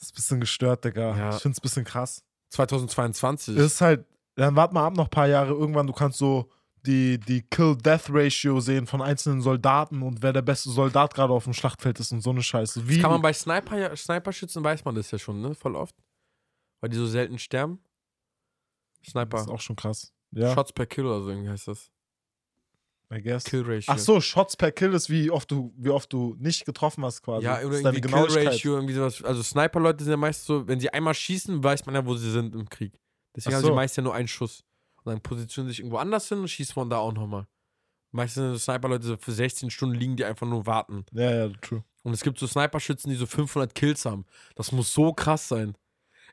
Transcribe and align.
Das 0.00 0.08
ist 0.08 0.12
ein 0.12 0.14
bisschen 0.16 0.40
gestört, 0.40 0.84
Digga. 0.84 1.16
Ja. 1.16 1.36
Ich 1.36 1.42
find's 1.42 1.58
ein 1.58 1.62
bisschen 1.62 1.84
krass. 1.84 2.24
2022. 2.50 3.56
Es 3.56 3.64
ist 3.74 3.80
halt, 3.80 4.04
dann 4.44 4.56
warte 4.56 4.74
mal 4.74 4.86
ab 4.86 4.96
noch 4.96 5.06
ein 5.06 5.10
paar 5.10 5.28
Jahre. 5.28 5.50
Irgendwann, 5.52 5.86
du 5.86 5.92
kannst 5.92 6.18
so 6.18 6.50
die, 6.86 7.18
die 7.18 7.42
Kill-Death-Ratio 7.42 8.60
sehen 8.60 8.86
von 8.86 9.02
einzelnen 9.02 9.40
Soldaten 9.40 10.02
und 10.02 10.22
wer 10.22 10.32
der 10.32 10.42
beste 10.42 10.70
Soldat 10.70 11.14
gerade 11.14 11.32
auf 11.32 11.44
dem 11.44 11.52
Schlachtfeld 11.52 11.98
ist 12.00 12.12
und 12.12 12.22
so 12.22 12.30
eine 12.30 12.42
Scheiße. 12.42 12.88
Wie? 12.88 12.94
das 12.94 13.02
kann 13.02 13.10
man 13.10 13.22
bei 13.22 13.32
Sniper, 13.32 13.94
Sniperschützen, 13.96 14.62
weiß 14.62 14.84
man 14.84 14.94
das 14.94 15.10
ja 15.10 15.18
schon, 15.18 15.40
ne? 15.40 15.54
Voll 15.54 15.74
oft. 15.76 15.94
Weil 16.80 16.90
die 16.90 16.96
so 16.96 17.06
selten 17.06 17.38
sterben. 17.38 17.80
das 19.02 19.12
Sniper. 19.12 19.40
ist 19.40 19.48
auch 19.48 19.60
schon 19.60 19.76
krass. 19.76 20.12
Ja, 20.30 20.54
Shots 20.54 20.72
per 20.72 20.86
Kill 20.86 21.06
oder 21.06 21.22
so 21.22 21.30
irgendwie 21.30 21.50
heißt 21.50 21.68
das. 21.68 21.90
I 23.12 23.22
guess. 23.22 23.44
Kill 23.44 23.62
Ratio. 23.62 23.92
Ach 23.94 23.98
so, 23.98 24.20
Shots 24.20 24.56
per 24.56 24.70
Kill 24.70 24.92
ist, 24.92 25.08
wie 25.08 25.30
oft 25.30 25.50
du, 25.50 25.72
wie 25.78 25.88
oft 25.90 26.12
du 26.12 26.36
nicht 26.38 26.66
getroffen 26.66 27.04
hast 27.04 27.22
quasi. 27.22 27.44
Ja, 27.46 27.56
Das 27.56 27.64
oder 27.64 27.78
irgendwie 27.78 28.00
Kill. 28.02 28.46
Ratio, 28.46 28.74
irgendwie 28.74 28.94
sowas. 28.94 29.24
Also 29.24 29.42
Sniper-Leute 29.42 30.04
sind 30.04 30.10
ja 30.10 30.16
meist 30.18 30.44
so, 30.44 30.68
wenn 30.68 30.78
sie 30.78 30.90
einmal 30.90 31.14
schießen, 31.14 31.64
weiß 31.64 31.86
man 31.86 31.94
ja, 31.94 32.04
wo 32.04 32.14
sie 32.14 32.30
sind 32.30 32.54
im 32.54 32.68
Krieg. 32.68 33.00
Deswegen 33.38 33.54
Ach 33.54 33.58
haben 33.58 33.62
sie 33.64 33.68
so. 33.68 33.74
meist 33.76 33.96
ja 33.96 34.02
nur 34.02 34.14
einen 34.14 34.26
Schuss. 34.26 34.64
Und 35.04 35.12
dann 35.12 35.20
positionieren 35.20 35.68
sie 35.68 35.76
sich 35.76 35.78
irgendwo 35.80 35.98
anders 35.98 36.28
hin 36.28 36.40
und 36.40 36.48
schießt 36.48 36.72
von 36.72 36.90
da 36.90 36.96
auch 36.98 37.12
nochmal. 37.12 37.46
Meistens 38.10 38.42
sind 38.42 38.52
so 38.54 38.58
Sniper-Leute 38.58 39.06
so 39.06 39.16
für 39.16 39.30
16 39.32 39.70
Stunden 39.70 39.94
liegen, 39.94 40.16
die 40.16 40.24
einfach 40.24 40.46
nur 40.46 40.66
warten. 40.66 41.04
Ja, 41.12 41.46
ja, 41.46 41.48
true. 41.60 41.84
Und 42.02 42.12
es 42.14 42.22
gibt 42.22 42.38
so 42.40 42.46
Sniper-Schützen, 42.48 43.10
die 43.10 43.16
so 43.16 43.26
500 43.26 43.74
Kills 43.76 44.04
haben. 44.06 44.24
Das 44.56 44.72
muss 44.72 44.92
so 44.92 45.12
krass 45.12 45.46
sein. 45.46 45.76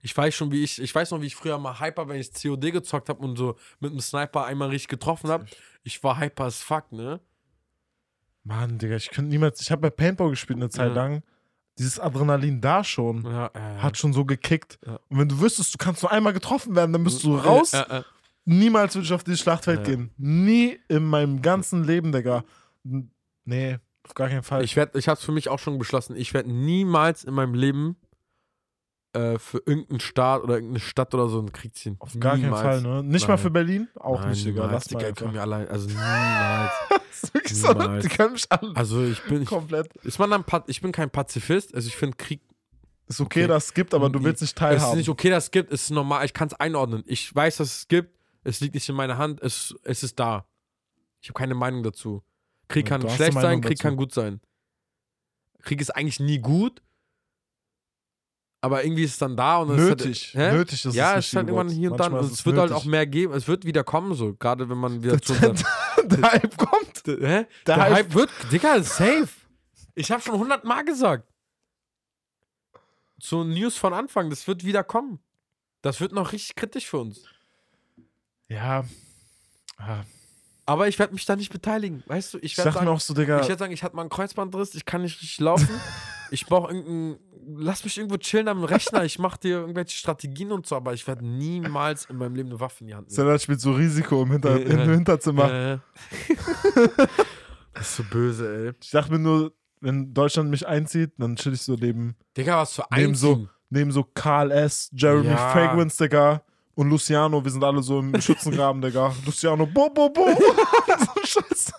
Ich 0.02 0.16
weiß 0.18 0.34
schon, 0.34 0.52
wie 0.52 0.64
ich, 0.64 0.82
ich 0.82 0.94
weiß 0.96 1.12
noch, 1.12 1.22
wie 1.22 1.28
ich 1.28 1.36
früher 1.36 1.58
mal 1.60 1.80
hyper, 1.80 2.08
wenn 2.08 2.20
ich 2.20 2.32
COD 2.34 2.72
gezockt 2.72 3.10
habe 3.10 3.24
und 3.24 3.36
so 3.38 3.56
mit 3.80 3.92
einem 3.92 4.00
Sniper 4.02 4.46
einmal 4.46 4.70
richtig 4.70 4.88
getroffen 4.88 5.30
habe. 5.30 5.46
Ich 5.84 6.04
war 6.04 6.20
hyper 6.20 6.46
as 6.46 6.62
fuck, 6.62 6.92
ne? 6.92 7.20
Mann, 8.44 8.78
Digga, 8.78 8.96
ich 8.96 9.10
könnte 9.10 9.30
niemals. 9.32 9.62
Ich 9.62 9.72
habe 9.72 9.82
bei 9.82 9.90
Paintball 9.90 10.30
gespielt 10.30 10.58
eine 10.58 10.70
Zeit 10.70 10.90
Ja. 10.90 10.96
lang. 10.96 11.24
Dieses 11.78 12.00
Adrenalin 12.00 12.62
da 12.62 12.84
schon 12.84 13.24
Ja, 13.26 13.48
äh, 13.54 13.80
hat 13.80 13.98
schon 13.98 14.14
so 14.14 14.24
gekickt. 14.26 14.80
Ja. 14.86 15.00
Und 15.10 15.20
wenn 15.20 15.30
du 15.30 15.40
wüsstest, 15.40 15.74
du 15.74 15.78
kannst 15.78 16.02
nur 16.04 16.12
einmal 16.12 16.34
getroffen 16.34 16.76
werden, 16.76 16.94
dann 16.94 17.04
bist 17.04 17.24
du 17.24 17.36
raus. 17.36 17.74
Äh, 17.74 18.00
äh. 18.00 18.04
Niemals 18.46 18.96
würde 18.96 19.06
ich 19.06 19.14
auf 19.14 19.24
dieses 19.24 19.42
Schlachtfeld 19.42 19.84
gehen. 19.84 20.12
Nie 20.18 20.80
in 20.88 21.04
meinem 21.04 21.42
ganzen 21.42 21.84
Leben, 21.84 22.12
Digga. 22.12 22.44
Nee, 23.44 23.80
auf 24.04 24.14
gar 24.14 24.30
keinen 24.30 24.44
Fall. 24.44 24.64
Ich, 24.64 24.76
werd, 24.76 24.96
ich 24.96 25.08
habe 25.08 25.18
es 25.18 25.26
für 25.26 25.32
mich 25.32 25.50
auch 25.50 25.58
schon 25.58 25.80
beschlossen. 25.80 26.16
Ich 26.16 26.34
werde 26.34 26.52
niemals 26.52 27.24
in 27.24 27.34
meinem 27.34 27.56
Leben 27.56 27.98
äh, 29.16 29.40
für 29.40 29.58
irgendeinen 29.66 30.00
Staat 30.00 30.44
oder 30.44 30.56
irgendeine 30.56 30.80
Stadt 30.80 31.14
oder 31.14 31.28
so 31.30 31.40
einen 31.40 31.52
Krieg 31.52 31.76
ziehen. 31.76 31.96
auf 32.00 32.20
gar 32.20 32.38
niemals. 32.38 32.62
keinen 32.62 32.84
Fall, 32.84 33.02
ne? 33.02 33.04
Nicht 33.04 33.28
mal 33.28 33.36
Nein. 33.36 33.44
für 33.44 33.50
Berlin? 33.52 33.88
Auch 33.96 34.20
Nein, 34.20 34.30
nicht, 34.32 34.46
Digga. 34.46 34.70
Lass 34.72 34.92
mal 34.92 35.04
einfach. 35.04 35.16
können 35.22 35.34
wir 35.34 35.42
allein. 35.42 35.68
Also 35.70 35.88
niemals. 35.90 36.72
So, 37.48 37.74
die 37.74 38.08
können 38.10 38.34
mich 38.34 38.46
alle 38.52 38.76
Also 38.76 39.04
ich 39.04 39.24
bin, 39.24 39.42
ich, 39.44 39.48
komplett. 39.50 39.94
ist 40.04 40.20
man 40.20 40.30
dann, 40.30 40.44
ich 40.68 40.82
bin 40.82 40.92
kein 40.92 41.10
Pazifist. 41.10 41.74
Also 41.74 41.88
ich 41.88 41.96
finde 41.96 42.18
Krieg 42.18 42.42
Ist 43.08 43.22
okay, 43.22 43.42
Okay. 43.42 43.48
dass 43.48 43.66
es 43.66 43.74
gibt, 43.74 43.94
aber 43.94 44.10
du 44.10 44.24
willst 44.24 44.42
nicht 44.42 44.50
Es 44.50 44.54
ist 44.54 44.58
teilhaben. 44.58 44.98
nicht 44.98 45.10
okay, 45.10 45.30
dass 45.30 45.46
es 45.46 45.52
gibt, 45.52 45.72
es 45.72 45.84
ist 45.84 45.90
normal, 45.92 46.26
ich 46.26 46.34
kann 46.34 46.48
es 46.50 46.54
einordnen. 46.56 47.04
Ich 47.08 47.34
weiß, 47.34 47.58
dass 47.58 47.78
es 47.80 47.88
gibt, 47.88 48.16
es 48.44 48.60
liegt 48.60 48.76
nicht 48.76 48.88
in 48.90 48.96
meiner 48.96 49.18
Hand, 49.18 49.42
es, 49.42 49.74
es 49.84 50.04
ist 50.04 50.20
da. 50.20 50.46
Ich 51.22 51.30
habe 51.30 51.38
keine 51.40 51.56
Meinung 51.56 51.82
dazu. 51.84 52.22
Krieg 52.68 52.90
Ja, 52.90 52.98
kann 52.98 53.10
schlecht 53.10 53.34
sein, 53.34 53.62
Krieg 53.62 53.78
dazu. 53.78 53.84
kann 53.88 53.96
gut 53.96 54.14
sein. 54.14 54.40
Krieg 55.64 55.82
ist 55.82 55.90
eigentlich 55.96 56.20
nie 56.20 56.38
gut. 56.40 56.82
Aber 58.62 58.84
irgendwie 58.84 59.04
ist 59.04 59.12
es 59.12 59.18
dann 59.20 59.38
da 59.38 59.58
und 59.58 59.70
es 59.72 59.78
Nötig. 59.78 60.30
Ist 60.30 60.36
halt, 60.36 60.52
hä? 60.54 60.58
Nötig 60.58 60.86
ist 60.86 60.96
ja, 60.96 61.16
das 61.16 61.26
es 61.26 61.32
ist 61.32 61.36
halt 61.36 61.48
irgendwann 61.50 61.70
hier 61.70 61.92
und 61.92 62.00
dann. 62.00 62.12
Manchmal 62.14 62.22
Und 62.26 62.32
ist 62.34 62.40
es 62.40 62.46
wird 62.46 62.58
halt 62.58 62.70
nötig. 62.72 62.82
auch 62.84 62.86
mehr 62.90 63.06
geben. 63.06 63.34
Es 63.34 63.48
wird 63.48 63.64
wieder 63.66 63.84
kommen, 63.84 64.16
so. 64.16 64.34
Gerade 64.34 64.68
wenn 64.68 64.78
man 64.78 65.04
wieder 65.04 65.22
zu 65.22 65.34
Der, 65.40 65.54
der 66.04 66.32
Hype 66.32 66.58
kommt. 66.58 67.04
Hä? 67.06 67.14
Der 67.18 67.46
Der, 67.68 67.78
Hype, 67.78 67.94
Hype- 67.94 68.14
wird, 68.16 68.30
Digga, 68.52 68.82
safe. 68.82 69.28
Ich 69.94 70.12
habe 70.12 70.22
schon 70.22 70.34
100 70.34 70.64
Mal 70.64 70.84
gesagt. 70.84 71.28
So 73.20 73.44
News 73.44 73.78
von 73.78 73.94
Anfang, 73.94 74.30
das 74.30 74.48
wird 74.48 74.64
wieder 74.66 74.84
kommen. 74.84 75.20
Das 75.82 76.02
wird 76.02 76.12
noch 76.12 76.32
richtig 76.34 76.56
kritisch 76.56 76.88
für 76.88 76.98
uns. 77.00 77.22
Ja. 78.48 78.84
Ah, 79.78 80.02
Aber 80.66 80.88
ich 80.88 80.98
werde 81.00 81.14
mich 81.14 81.26
da 81.26 81.36
nicht 81.36 81.52
beteiligen. 81.52 82.04
Weißt 82.08 82.34
du, 82.34 82.38
ich 82.40 82.44
Ich 82.54 82.58
werde 82.58 82.72
sag 82.72 82.82
mir 82.82 82.86
sagen, 82.88 82.96
auch 82.98 83.00
so, 83.02 83.14
Digga. 83.14 83.42
ich 83.42 83.48
werd 83.48 83.60
sagen, 83.60 83.72
ich 83.74 83.84
hatte 83.84 83.96
mal 83.96 84.02
einen 84.02 84.10
Kreuzbandriss, 84.10 84.74
ich 84.76 84.86
kann 84.86 85.02
nicht 85.04 85.22
richtig 85.22 85.40
laufen. 85.40 85.70
ich 86.32 86.46
brauche 86.46 86.74
irgendeinen. 86.74 87.18
Lass 87.58 87.84
mich 87.84 87.96
irgendwo 87.98 88.18
chillen 88.18 88.48
am 88.48 88.64
Rechner. 88.64 89.04
Ich 89.06 89.20
mache 89.20 89.40
dir 89.40 89.58
irgendwelche 89.60 89.96
Strategien 89.96 90.52
und 90.52 90.66
so, 90.66 90.76
aber 90.76 90.94
ich 90.94 91.06
werde 91.06 91.24
niemals 91.24 92.06
in 92.06 92.18
meinem 92.18 92.34
Leben 92.34 92.50
eine 92.50 92.60
Waffe 92.60 92.84
in 92.84 92.88
die 92.88 92.96
Hand 92.96 93.08
nehmen. 93.08 93.16
Salat 93.16 93.40
spielt 93.42 93.62
so 93.62 93.72
Risiko 93.74 94.24
im, 94.24 94.32
Hinter 94.32 94.60
Ja, 94.60 94.84
im. 94.84 94.90
Hinterzimmer. 94.90 95.54
Äh. 95.54 95.78
das 97.74 97.90
ist 97.90 97.96
so 97.98 98.04
böse, 98.04 98.66
ey. 98.68 98.72
Ich 98.82 98.90
dachte 98.90 99.12
mir 99.12 99.20
nur, 99.20 99.54
wenn 99.82 100.12
Deutschland 100.14 100.50
mich 100.50 100.68
einzieht, 100.68 101.12
dann 101.18 101.36
chill 101.36 101.54
ich 101.54 101.62
so 101.62 101.76
neben, 101.76 102.16
Digga, 102.36 102.62
was 102.62 102.74
für 102.74 102.86
neben, 102.96 103.14
so, 103.14 103.48
neben 103.70 103.92
so 103.92 104.04
Karl 104.04 104.50
S., 104.52 104.90
Jeremy 104.94 105.28
Ja. 105.28 105.50
Fragrance, 105.52 106.02
Digga. 106.04 106.42
Und 106.74 106.90
Luciano, 106.90 107.44
wir 107.44 107.52
sind 107.52 107.64
alle 107.64 107.82
so 107.84 108.00
im 108.00 108.20
Schützengraben, 108.20 108.82
Digga. 108.82 109.14
Luciano, 109.26 109.66
bo, 109.68 109.90
bo, 109.90 110.10
bo. 110.10 110.26
so 110.36 111.22
Scheiße. 111.24 111.74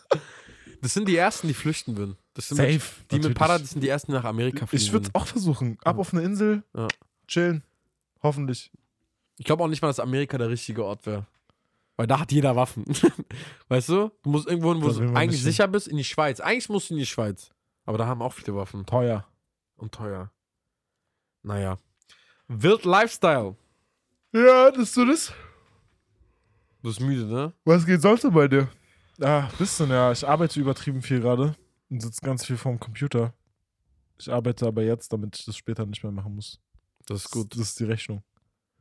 Das 0.87 0.95
sind 0.95 1.09
die 1.09 1.17
ersten, 1.17 1.49
die 1.49 1.55
flüchten 1.55 1.97
würden. 1.97 2.17
Das 2.35 2.47
sind 2.47 2.59
Safe. 2.59 2.69
wirklich- 2.75 2.83
Die 3.11 3.15
mit 3.17 3.23
natürlich. 3.25 3.39
Para, 3.39 3.59
das 3.59 3.71
sind 3.71 3.81
die 3.83 3.89
ersten, 3.89 4.13
die 4.13 4.19
nach 4.19 4.25
Amerika 4.25 4.67
fliegen. 4.67 4.85
Ich 4.85 4.93
würde 4.93 5.07
würden. 5.07 5.15
auch 5.17 5.27
versuchen. 5.27 5.79
Ab 5.83 5.99
auf 5.99 6.13
eine 6.15 6.23
Insel, 6.23 6.63
Ja. 6.77 6.87
chillen. 7.27 7.65
Hoffentlich. 8.23 8.71
Ich 9.37 9.45
glaube 9.45 9.65
auch 9.65 9.69
nicht 9.69 9.83
mal, 9.83 9.89
dass 9.89 9.99
Amerika 9.99 10.39
der 10.39 10.49
richtige 10.49 10.85
Ort 10.85 11.05
wäre. 11.07 11.27
Weil 11.97 12.07
da 12.07 12.21
hat 12.21 12.31
jeder 12.31 12.55
Waffen. 12.55 12.85
weißt 13.69 13.89
du? 13.89 14.13
Du 14.23 14.31
musst 14.31 14.47
irgendwo 14.47 14.73
hin, 14.75 14.83
wo 14.83 14.89
du 14.91 15.01
eigentlich 15.17 15.41
hin. 15.43 15.51
sicher 15.51 15.67
bist, 15.67 15.89
in 15.89 15.97
die 15.97 16.05
Schweiz. 16.05 16.39
Eigentlich 16.39 16.69
musst 16.69 16.91
du 16.91 16.95
in 16.95 16.99
die 17.01 17.07
Schweiz. 17.07 17.51
Aber 17.85 17.99
da 17.99 18.07
haben 18.07 18.23
auch 18.23 18.33
viele 18.33 18.55
Waffen. 18.57 18.87
Teuer. 18.87 19.27
Und 19.77 19.93
teuer. 19.93 20.31
Naja. 21.43 21.79
Wild 22.49 22.85
Lifestyle. 22.85 23.57
Ja, 24.33 24.71
das 24.71 24.83
ist 24.85 24.95
so 24.95 25.05
das. 25.05 25.33
Du 26.83 26.89
bist 26.89 27.01
müde, 27.01 27.25
ne? 27.27 27.53
Was 27.65 27.85
geht 27.85 28.01
sonst 28.03 28.23
so 28.23 28.31
bei 28.31 28.47
dir? 28.47 28.69
Ah, 29.21 29.49
bisschen, 29.59 29.91
ja. 29.91 30.13
Ich 30.13 30.27
arbeite 30.27 30.61
übertrieben 30.61 31.03
viel 31.03 31.21
gerade 31.21 31.55
und 31.91 32.03
sitze 32.03 32.21
ganz 32.21 32.45
viel 32.45 32.57
vorm 32.57 32.79
Computer. 32.79 33.33
Ich 34.19 34.31
arbeite 34.33 34.67
aber 34.67 34.83
jetzt, 34.83 35.13
damit 35.13 35.39
ich 35.39 35.45
das 35.45 35.57
später 35.57 35.87
nicht 35.87 36.03
mehr 36.03 36.13
machen 36.13 36.35
muss. 36.35 36.59
Das 37.07 37.25
ist 37.25 37.31
gut. 37.31 37.53
Das 37.53 37.61
ist 37.61 37.81
die 37.81 37.85
Rechnung. 37.85 38.23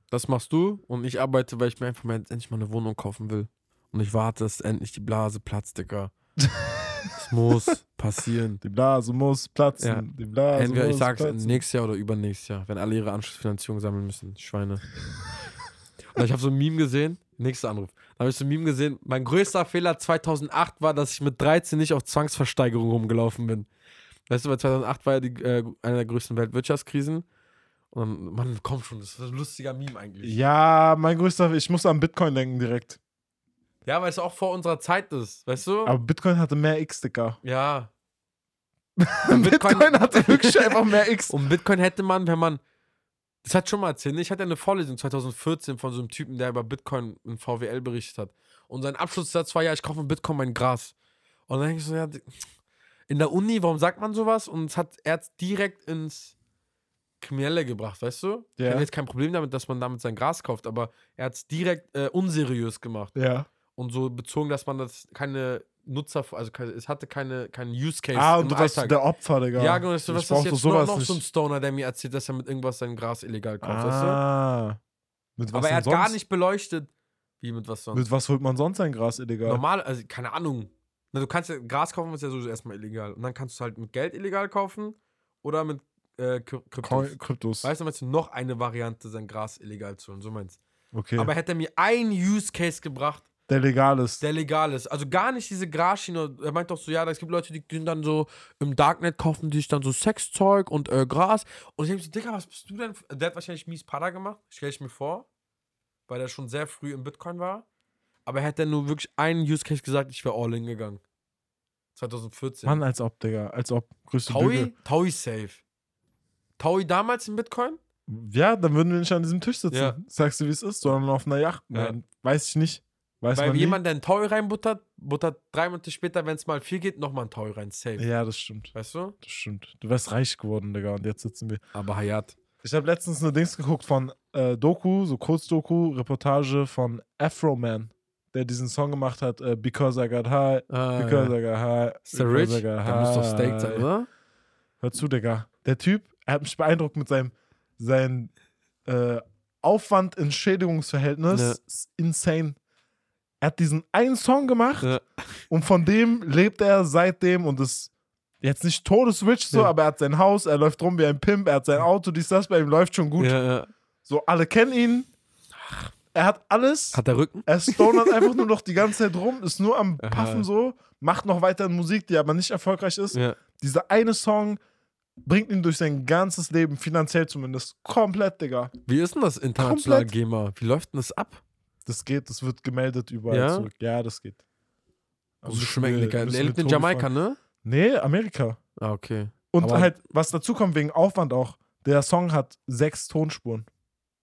Das 0.10 0.28
machst 0.28 0.52
du 0.54 0.84
und 0.88 1.04
ich 1.06 1.20
arbeite, 1.20 1.60
weil 1.60 1.68
ich 1.70 1.80
mir 1.80 1.88
einfach 1.88 2.04
mal 2.04 2.16
endlich 2.16 2.52
mal 2.52 2.58
eine 2.58 2.72
Wohnung 2.72 2.96
kaufen 2.96 3.30
will. 3.30 3.48
Und 3.92 4.00
ich 4.02 4.14
warte, 4.14 4.44
dass 4.44 4.62
endlich 4.62 4.92
die 4.92 5.00
Blase 5.00 5.40
platzt, 5.40 5.78
Digga. 5.78 6.12
Es 7.18 7.32
muss 7.32 7.86
passieren. 7.98 8.60
Die 8.64 8.70
Blase 8.70 9.14
muss 9.14 9.48
platzen. 9.48 9.88
Ja. 9.88 10.02
Die 10.02 10.26
Blase 10.26 10.64
Entweder 10.64 10.86
ich 10.86 10.92
muss 10.94 11.00
sag's 11.00 11.22
platzen. 11.22 11.46
nächstes 11.46 11.74
Jahr 11.74 11.84
oder 11.84 11.94
übernächstes 11.94 12.48
Jahr, 12.48 12.68
wenn 12.68 12.80
alle 12.80 12.96
ihre 12.96 13.12
Anschlussfinanzierung 13.12 13.80
sammeln 13.80 14.08
müssen. 14.08 14.34
die 14.34 14.42
Schweine. 14.42 14.82
Und 16.16 16.24
ich 16.24 16.32
habe 16.32 16.42
so 16.42 16.48
ein 16.50 16.56
Meme 16.58 16.78
gesehen. 16.78 17.20
Nächster 17.38 17.70
Anruf. 17.70 17.90
Da 18.18 18.20
habe 18.22 18.30
ich 18.30 18.36
so 18.36 18.46
ein 18.46 18.48
Meme 18.50 18.66
gesehen. 18.66 19.00
Mein 19.04 19.24
größter 19.24 19.66
Fehler 19.66 19.98
2008 19.98 20.82
war, 20.82 20.94
dass 20.94 21.12
ich 21.14 21.22
mit 21.22 21.42
13 21.42 21.78
nicht 21.78 21.94
auf 21.94 22.04
Zwangsversteigerung 22.04 22.90
rumgelaufen 22.90 23.48
bin. 23.48 23.66
Weißt 24.30 24.46
du, 24.46 24.50
weil 24.50 24.60
2008 24.60 25.06
war 25.06 25.14
ja 25.14 25.20
die, 25.20 25.44
äh, 25.44 25.64
eine 25.82 25.96
der 25.96 26.06
größten 26.06 26.38
Weltwirtschaftskrisen. 26.38 27.24
Und 27.92 28.02
dann, 28.02 28.34
Mann, 28.34 28.60
komm 28.64 28.84
schon, 28.84 29.00
das 29.00 29.14
ist 29.14 29.20
ein 29.20 29.34
lustiger 29.38 29.74
Meme 29.74 29.98
eigentlich. 30.00 30.34
Ja, 30.34 30.96
mein 30.98 31.18
größter, 31.18 31.54
ich 31.54 31.70
muss 31.70 31.86
an 31.86 32.00
Bitcoin 32.00 32.34
denken 32.36 32.60
direkt. 32.60 33.00
Ja, 33.86 34.02
weil 34.02 34.10
es 34.10 34.18
auch 34.20 34.34
vor 34.34 34.52
unserer 34.52 34.80
Zeit 34.80 35.12
ist, 35.14 35.46
weißt 35.46 35.68
du? 35.68 35.86
Aber 35.86 36.00
Bitcoin 36.00 36.38
hatte 36.38 36.56
mehr 36.56 36.80
X, 36.82 37.02
Dicker. 37.02 37.38
ja. 37.44 37.92
Bitcoin, 39.28 40.00
hatte 40.00 40.26
wirklich 40.26 40.58
einfach 40.66 40.86
mehr 40.86 41.12
X. 41.12 41.30
Und 41.32 41.50
Bitcoin 41.50 41.80
hätte 41.80 42.02
man, 42.02 42.26
wenn 42.28 42.40
man. 42.40 42.60
Das 43.46 43.54
hat 43.56 43.70
schon 43.70 43.80
mal 43.80 43.90
erzählt. 43.90 44.16
ne? 44.16 44.22
Ich 44.22 44.32
hatte 44.32 44.44
eine 44.44 44.56
Vorlesung 44.58 44.98
2014 44.98 45.78
von 45.78 45.94
so 45.94 46.00
einem 46.00 46.10
Typen, 46.10 46.38
der 46.38 46.50
über 46.50 46.64
Bitcoin 46.64 47.16
in 47.24 47.38
VWL 47.38 47.80
berichtet 47.80 48.18
hat. 48.18 48.30
Und 48.68 48.82
sein 48.82 48.96
Abschlusssatz 48.96 49.54
war: 49.56 49.62
Ja, 49.64 49.72
ich 49.72 49.82
kaufe 49.84 50.00
mit 50.00 50.08
Bitcoin 50.10 50.38
mein 50.38 50.54
Gras. 50.54 50.96
Und 51.48 51.60
dann 51.60 51.68
denke 51.68 51.80
ich 51.80 51.86
so: 51.86 51.96
Ja, 51.96 52.10
in 53.08 53.20
der 53.20 53.32
Uni, 53.32 53.62
warum 53.62 53.78
sagt 53.78 54.02
man 54.02 54.14
sowas? 54.16 54.48
Und 54.48 54.66
es 54.72 54.78
hat 54.78 54.98
er 55.04 55.22
direkt 55.40 55.84
ins 55.88 56.36
Kriminelle 57.22 57.66
gebracht, 57.66 58.02
weißt 58.02 58.24
du? 58.24 58.46
Ich 58.58 58.64
Ja. 58.66 58.72
habe 58.72 58.82
jetzt 58.82 58.92
kein 58.92 59.06
Problem 59.06 59.32
damit, 59.32 59.54
dass 59.54 59.68
man 59.68 59.80
damit 59.80 60.02
sein 60.02 60.16
Gras 60.16 60.42
kauft, 60.44 60.66
aber 60.68 60.92
er 61.16 61.26
hat 61.26 61.34
es 61.36 61.48
direkt 61.48 61.96
äh, 61.96 62.10
unseriös 62.10 62.82
gemacht. 62.82 63.16
Ja. 63.16 63.46
Und 63.76 63.92
so 63.94 64.10
bezogen, 64.10 64.50
dass 64.50 64.66
man 64.66 64.78
das 64.80 65.08
keine 65.14 65.64
Nutzer, 65.86 66.26
also 66.32 66.52
es 66.76 66.88
hatte 66.88 67.08
keine, 67.08 67.50
keinen 67.50 67.72
Use 67.72 68.02
Case. 68.02 68.20
Ah, 68.20 68.38
und 68.38 68.52
du 68.52 68.58
warst 68.58 68.78
Alltag. 68.78 68.90
der 68.90 69.04
Opfer, 69.04 69.40
Digga. 69.40 69.64
Ja, 69.64 69.78
genau. 69.78 69.98
So, 69.98 70.14
was 70.16 70.24
ist 70.24 70.30
jetzt 70.46 70.64
noch, 70.64 70.86
noch 70.88 71.02
so 71.02 71.14
ein. 71.14 71.22
Stoner, 71.22 71.60
der 71.60 71.72
mir 71.72 71.86
erzählt, 71.86 72.14
dass 72.14 72.28
er 72.30 72.36
mit 72.36 72.48
irgendwas 72.48 72.78
sein 72.80 72.96
Gras 72.96 73.24
illegal 73.24 73.60
kauft, 73.60 73.86
weißt 73.86 74.02
du? 74.04 74.08
Ah. 74.08 74.80
Mit 75.38 75.52
was 75.54 75.58
Aber 75.60 75.70
er 75.70 75.76
hat 75.78 75.86
gar 75.86 76.04
sonst? 76.04 76.14
nicht 76.14 76.30
beleuchtet, 76.30 76.90
wie 77.42 77.52
mit 77.52 77.68
was 77.68 77.84
sonst. 77.84 78.00
Mit 78.00 78.10
was 78.12 78.28
holt 78.30 78.42
man 78.42 78.56
sonst 78.58 78.78
sein 78.78 78.92
Gras 78.92 79.20
illegal? 79.20 79.50
Normal, 79.50 79.82
also 79.82 80.02
keine 80.08 80.32
Ahnung. 80.34 80.70
Na, 81.12 81.20
du 81.22 81.28
kannst 81.28 81.50
ja 81.50 81.58
Gras 81.60 81.94
kaufen, 81.94 82.14
ist 82.14 82.24
ja 82.24 82.30
so 82.30 82.48
erstmal 82.48 82.78
illegal. 82.78 83.14
Und 83.14 83.22
dann 83.22 83.34
kannst 83.34 83.60
du 83.60 83.64
halt 83.64 83.78
mit 83.78 83.92
Geld 83.94 84.14
illegal 84.16 84.50
kaufen 84.50 84.94
oder 85.44 85.64
mit 85.64 85.80
äh, 86.18 86.40
Kry- 86.40 86.62
Kryptos. 86.70 87.18
Kryptos. 87.20 87.64
Weißt 87.64 87.82
du, 87.82 87.86
meinst 87.86 88.02
du 88.02 88.06
noch 88.06 88.30
eine 88.30 88.58
Variante, 88.60 89.10
sein 89.10 89.28
Gras 89.28 89.58
illegal 89.58 89.98
zu 89.98 90.12
holen? 90.12 90.22
So 90.22 90.32
meinst 90.32 90.62
Okay. 90.92 91.18
Aber 91.18 91.34
hätte 91.34 91.52
er 91.52 91.56
mir 91.56 91.70
einen 91.76 92.12
Use 92.12 92.52
Case 92.54 92.80
gebracht, 92.80 93.24
der 93.50 93.60
legal 93.60 94.00
ist. 94.00 94.24
der 94.24 94.34
legal 94.34 94.74
ist. 94.74 94.88
Also 94.88 95.08
gar 95.08 95.32
nicht 95.32 95.50
diese 95.50 95.70
Grasschiene. 95.70 96.36
Er 96.44 96.52
meint 96.52 96.72
doch 96.72 96.78
so, 96.78 96.92
ja, 96.92 97.08
es 97.10 97.20
gibt 97.20 97.32
Leute, 97.32 97.54
die 97.54 97.62
gehen 97.62 97.86
dann 97.86 98.04
so 98.04 98.28
im 98.60 98.76
Darknet 98.76 99.18
kaufen 99.18 99.50
die 99.50 99.58
sich 99.58 99.68
dann 99.68 99.84
so 99.84 99.92
Sexzeug 99.92 100.72
und 100.72 100.90
äh, 100.90 101.06
Gras. 101.06 101.44
Und 101.76 101.86
ich 101.86 101.90
denke 101.90 102.04
so, 102.04 102.12
Digga, 102.12 102.34
was 102.34 102.48
bist 102.48 102.70
du 102.70 102.78
denn? 102.78 102.94
Der 103.12 103.28
hat 103.28 103.36
wahrscheinlich 103.36 103.68
mies 103.68 103.84
Pada 103.84 104.10
gemacht, 104.10 104.40
stelle 104.50 104.72
ich 104.72 104.82
mir 104.82 104.90
vor. 104.90 105.30
Weil 106.08 106.22
er 106.22 106.28
schon 106.28 106.50
sehr 106.50 106.68
früh 106.68 106.94
im 106.94 107.04
Bitcoin 107.04 107.40
war. 107.40 107.68
Aber 108.26 108.40
er 108.40 108.46
hätte 108.46 108.66
nur 108.66 108.88
wirklich 108.88 109.12
einen 109.16 109.42
Use 109.42 109.64
Case 109.64 109.82
gesagt, 109.82 110.12
ich 110.12 110.24
wäre 110.26 110.36
all 110.36 110.54
in 110.54 110.66
gegangen. 110.66 111.00
2014. 111.96 112.68
Mann, 112.68 112.84
als 112.84 113.00
ob, 113.00 113.20
Digga. 113.20 113.48
Als 113.48 113.72
ob. 113.72 113.88
Größte 114.06 114.34
Taui? 114.34 114.58
Lüge. 114.58 114.74
Taui 114.84 115.12
safe. 115.12 115.52
Taui 116.58 116.86
damals 116.86 117.28
im 117.28 117.36
Bitcoin? 117.36 117.78
Ja, 118.32 118.56
dann 118.56 118.74
würden 118.74 118.92
wir 118.92 119.00
nicht 119.00 119.12
an 119.12 119.24
diesem 119.24 119.42
Tisch 119.42 119.60
sitzen. 119.60 119.78
Ja. 119.78 119.98
Sagst 120.08 120.40
du, 120.40 120.46
wie 120.46 120.50
es 120.50 120.62
ist, 120.62 120.82
sondern 120.82 121.10
auf 121.10 121.26
einer 121.26 121.38
Yacht. 121.38 121.64
Ja. 121.70 121.94
Weiß 122.22 122.50
ich 122.50 122.56
nicht. 122.56 122.84
Weiß 123.22 123.38
Weil 123.38 123.48
man 123.50 123.56
jemand, 123.58 123.86
der 123.86 123.92
einen 123.92 124.02
Taui 124.02 124.26
reinbuttert, 124.28 124.84
buttert 124.98 125.42
drei 125.52 125.70
Monate 125.70 125.90
später, 125.90 126.26
wenn 126.26 126.36
es 126.36 126.46
mal 126.48 126.62
viel 126.62 126.80
geht, 126.80 127.00
nochmal 127.00 127.24
einen 127.24 127.32
Taui 127.32 127.52
rein. 127.52 127.72
Safe. 127.72 127.96
Ja, 128.04 128.24
das 128.26 128.38
stimmt. 128.38 128.74
Weißt 128.76 128.94
du? 128.96 129.14
Das 129.22 129.32
stimmt. 129.32 129.76
Du 129.80 129.90
wärst 129.90 130.12
reich 130.12 130.38
geworden, 130.38 130.74
Digga. 130.74 130.94
Und 130.96 131.06
jetzt 131.06 131.22
sitzen 131.22 131.50
wir. 131.50 131.58
Aber 131.74 131.96
Hayat. 131.96 132.36
Ich 132.64 132.74
habe 132.74 132.86
letztens 132.88 133.22
eine 133.24 133.32
Dings 133.32 133.56
geguckt 133.58 133.84
von 133.86 134.12
äh, 134.34 134.58
Doku, 134.58 135.06
so 135.06 135.18
Kurzdoku, 135.18 135.94
Reportage 135.94 136.66
von 136.68 137.02
Afro 137.18 137.56
Man, 137.56 137.92
der 138.34 138.44
diesen 138.44 138.68
Song 138.68 138.92
gemacht 138.92 139.22
hat, 139.22 139.40
äh, 139.40 139.56
Because 139.56 140.04
I 140.04 140.10
Got 140.10 140.28
High, 140.30 140.64
Ah, 140.70 141.02
Because 141.04 141.32
ja. 141.32 141.40
I 141.40 141.42
Got 141.44 141.58
High. 141.58 141.94
Because 142.12 142.34
rich? 142.34 142.50
I 142.50 142.62
got 142.64 142.86
Der 142.86 143.02
muss 143.02 143.16
doch 143.16 143.24
staked 143.24 143.62
sein, 143.62 143.72
high. 143.72 143.80
oder? 143.80 144.08
Hör 144.80 144.92
zu, 144.92 145.08
Digga. 145.08 145.48
Der 145.66 145.78
Typ, 145.78 146.04
er 146.26 146.34
hat 146.36 146.42
mich 146.42 146.58
beeindruckt 146.58 146.98
mit 146.98 147.08
seinem, 147.08 147.32
seinem 147.78 148.30
äh, 148.86 149.20
Aufwand 149.62 150.18
Entschädigungsverhältnis. 150.18 151.42
Ja. 151.42 151.52
Ist 151.66 151.90
insane. 151.98 152.56
Er 153.46 153.50
hat 153.50 153.60
diesen 153.60 153.84
einen 153.92 154.16
Song 154.16 154.48
gemacht 154.48 154.82
Ja. 154.82 155.00
und 155.50 155.64
von 155.64 155.86
dem 155.86 156.24
lebt 156.24 156.62
er 156.62 156.84
seitdem 156.84 157.46
und 157.46 157.60
ist 157.60 157.92
jetzt 158.40 158.64
nicht 158.64 158.84
todesrich 158.84 159.48
so, 159.48 159.60
Ja. 159.60 159.66
aber 159.68 159.84
er 159.84 159.88
hat 159.90 160.00
sein 160.00 160.18
Haus, 160.18 160.48
er 160.48 160.58
läuft 160.58 160.82
rum 160.82 160.98
wie 160.98 161.06
ein 161.06 161.20
Pimp, 161.20 161.48
er 161.48 161.54
hat 161.56 161.66
sein 161.68 161.80
Auto, 161.80 162.10
dies, 162.10 162.28
das, 162.28 162.48
bei 162.48 162.60
ihm 162.60 162.68
läuft 162.70 162.96
schon 162.96 163.12
gut. 163.12 163.28
Ja. 163.28 163.68
So, 164.02 164.26
alle 164.26 164.48
kennen 164.48 164.74
ihn. 164.74 165.04
Er 166.16 166.26
hat 166.26 166.44
alles. 166.50 166.98
Hat 166.98 167.06
der 167.06 167.18
Rücken? 167.18 167.44
Er 167.46 167.60
stonert 167.60 168.12
einfach 168.12 168.34
nur 168.34 168.48
noch 168.48 168.62
die 168.62 168.74
ganze 168.74 169.04
Zeit 169.04 169.16
rum, 169.16 169.44
ist 169.44 169.60
nur 169.60 169.78
am. 169.78 170.00
Puffen 170.00 170.44
so, 170.44 170.74
macht 171.00 171.28
noch 171.28 171.40
weiter 171.44 171.70
Musik, 171.70 172.08
die 172.08 172.18
aber 172.18 172.34
nicht 172.34 172.50
erfolgreich 172.50 172.98
ist. 172.98 173.16
Dieser 173.62 173.92
eine 173.92 174.16
Song 174.16 174.58
bringt 175.18 175.52
ihn 175.52 175.62
durch 175.62 175.78
sein 175.78 176.04
ganzes 176.04 176.50
Leben, 176.50 176.78
finanziell 176.78 177.28
zumindest, 177.28 177.76
komplett, 177.84 178.42
Digga. 178.42 178.72
Wie 178.88 179.00
ist 179.02 179.14
denn 179.14 179.22
das 179.22 179.38
internationale 179.38 180.02
Komplett. 180.06 180.12
GEMA? 180.12 180.52
Wie 180.56 180.66
läuft 180.66 180.94
denn 180.94 180.98
das 180.98 181.12
ab? 181.12 181.44
Das 181.86 182.04
geht, 182.04 182.30
das 182.30 182.44
wird 182.44 182.64
gemeldet 182.64 183.12
überall 183.12 183.38
Ja? 183.38 183.54
zurück. 183.56 183.74
Ja, 183.80 184.02
das 184.04 184.22
geht. 184.22 184.36
Also 185.42 185.58
wir- 185.82 186.00
Digga. 186.02 186.26
müssen 186.26 186.36
Der 186.36 186.44
lebt 186.44 186.58
in 186.58 186.68
Jamaika, 186.68 187.08
ne? 187.10 187.38
Nee, 187.64 187.96
Amerika. 187.96 188.58
Ah, 188.80 188.92
okay. 188.92 189.30
Und 189.52 189.66
Aber- 189.66 189.80
halt, 189.80 190.02
was 190.10 190.30
dazu 190.32 190.54
kommt 190.54 190.76
wegen 190.76 190.92
Aufwand 190.92 191.32
auch, 191.34 191.58
der 191.86 192.02
Song 192.02 192.32
hat 192.32 192.58
sechs 192.68 193.08
Tonspuren. 193.08 193.66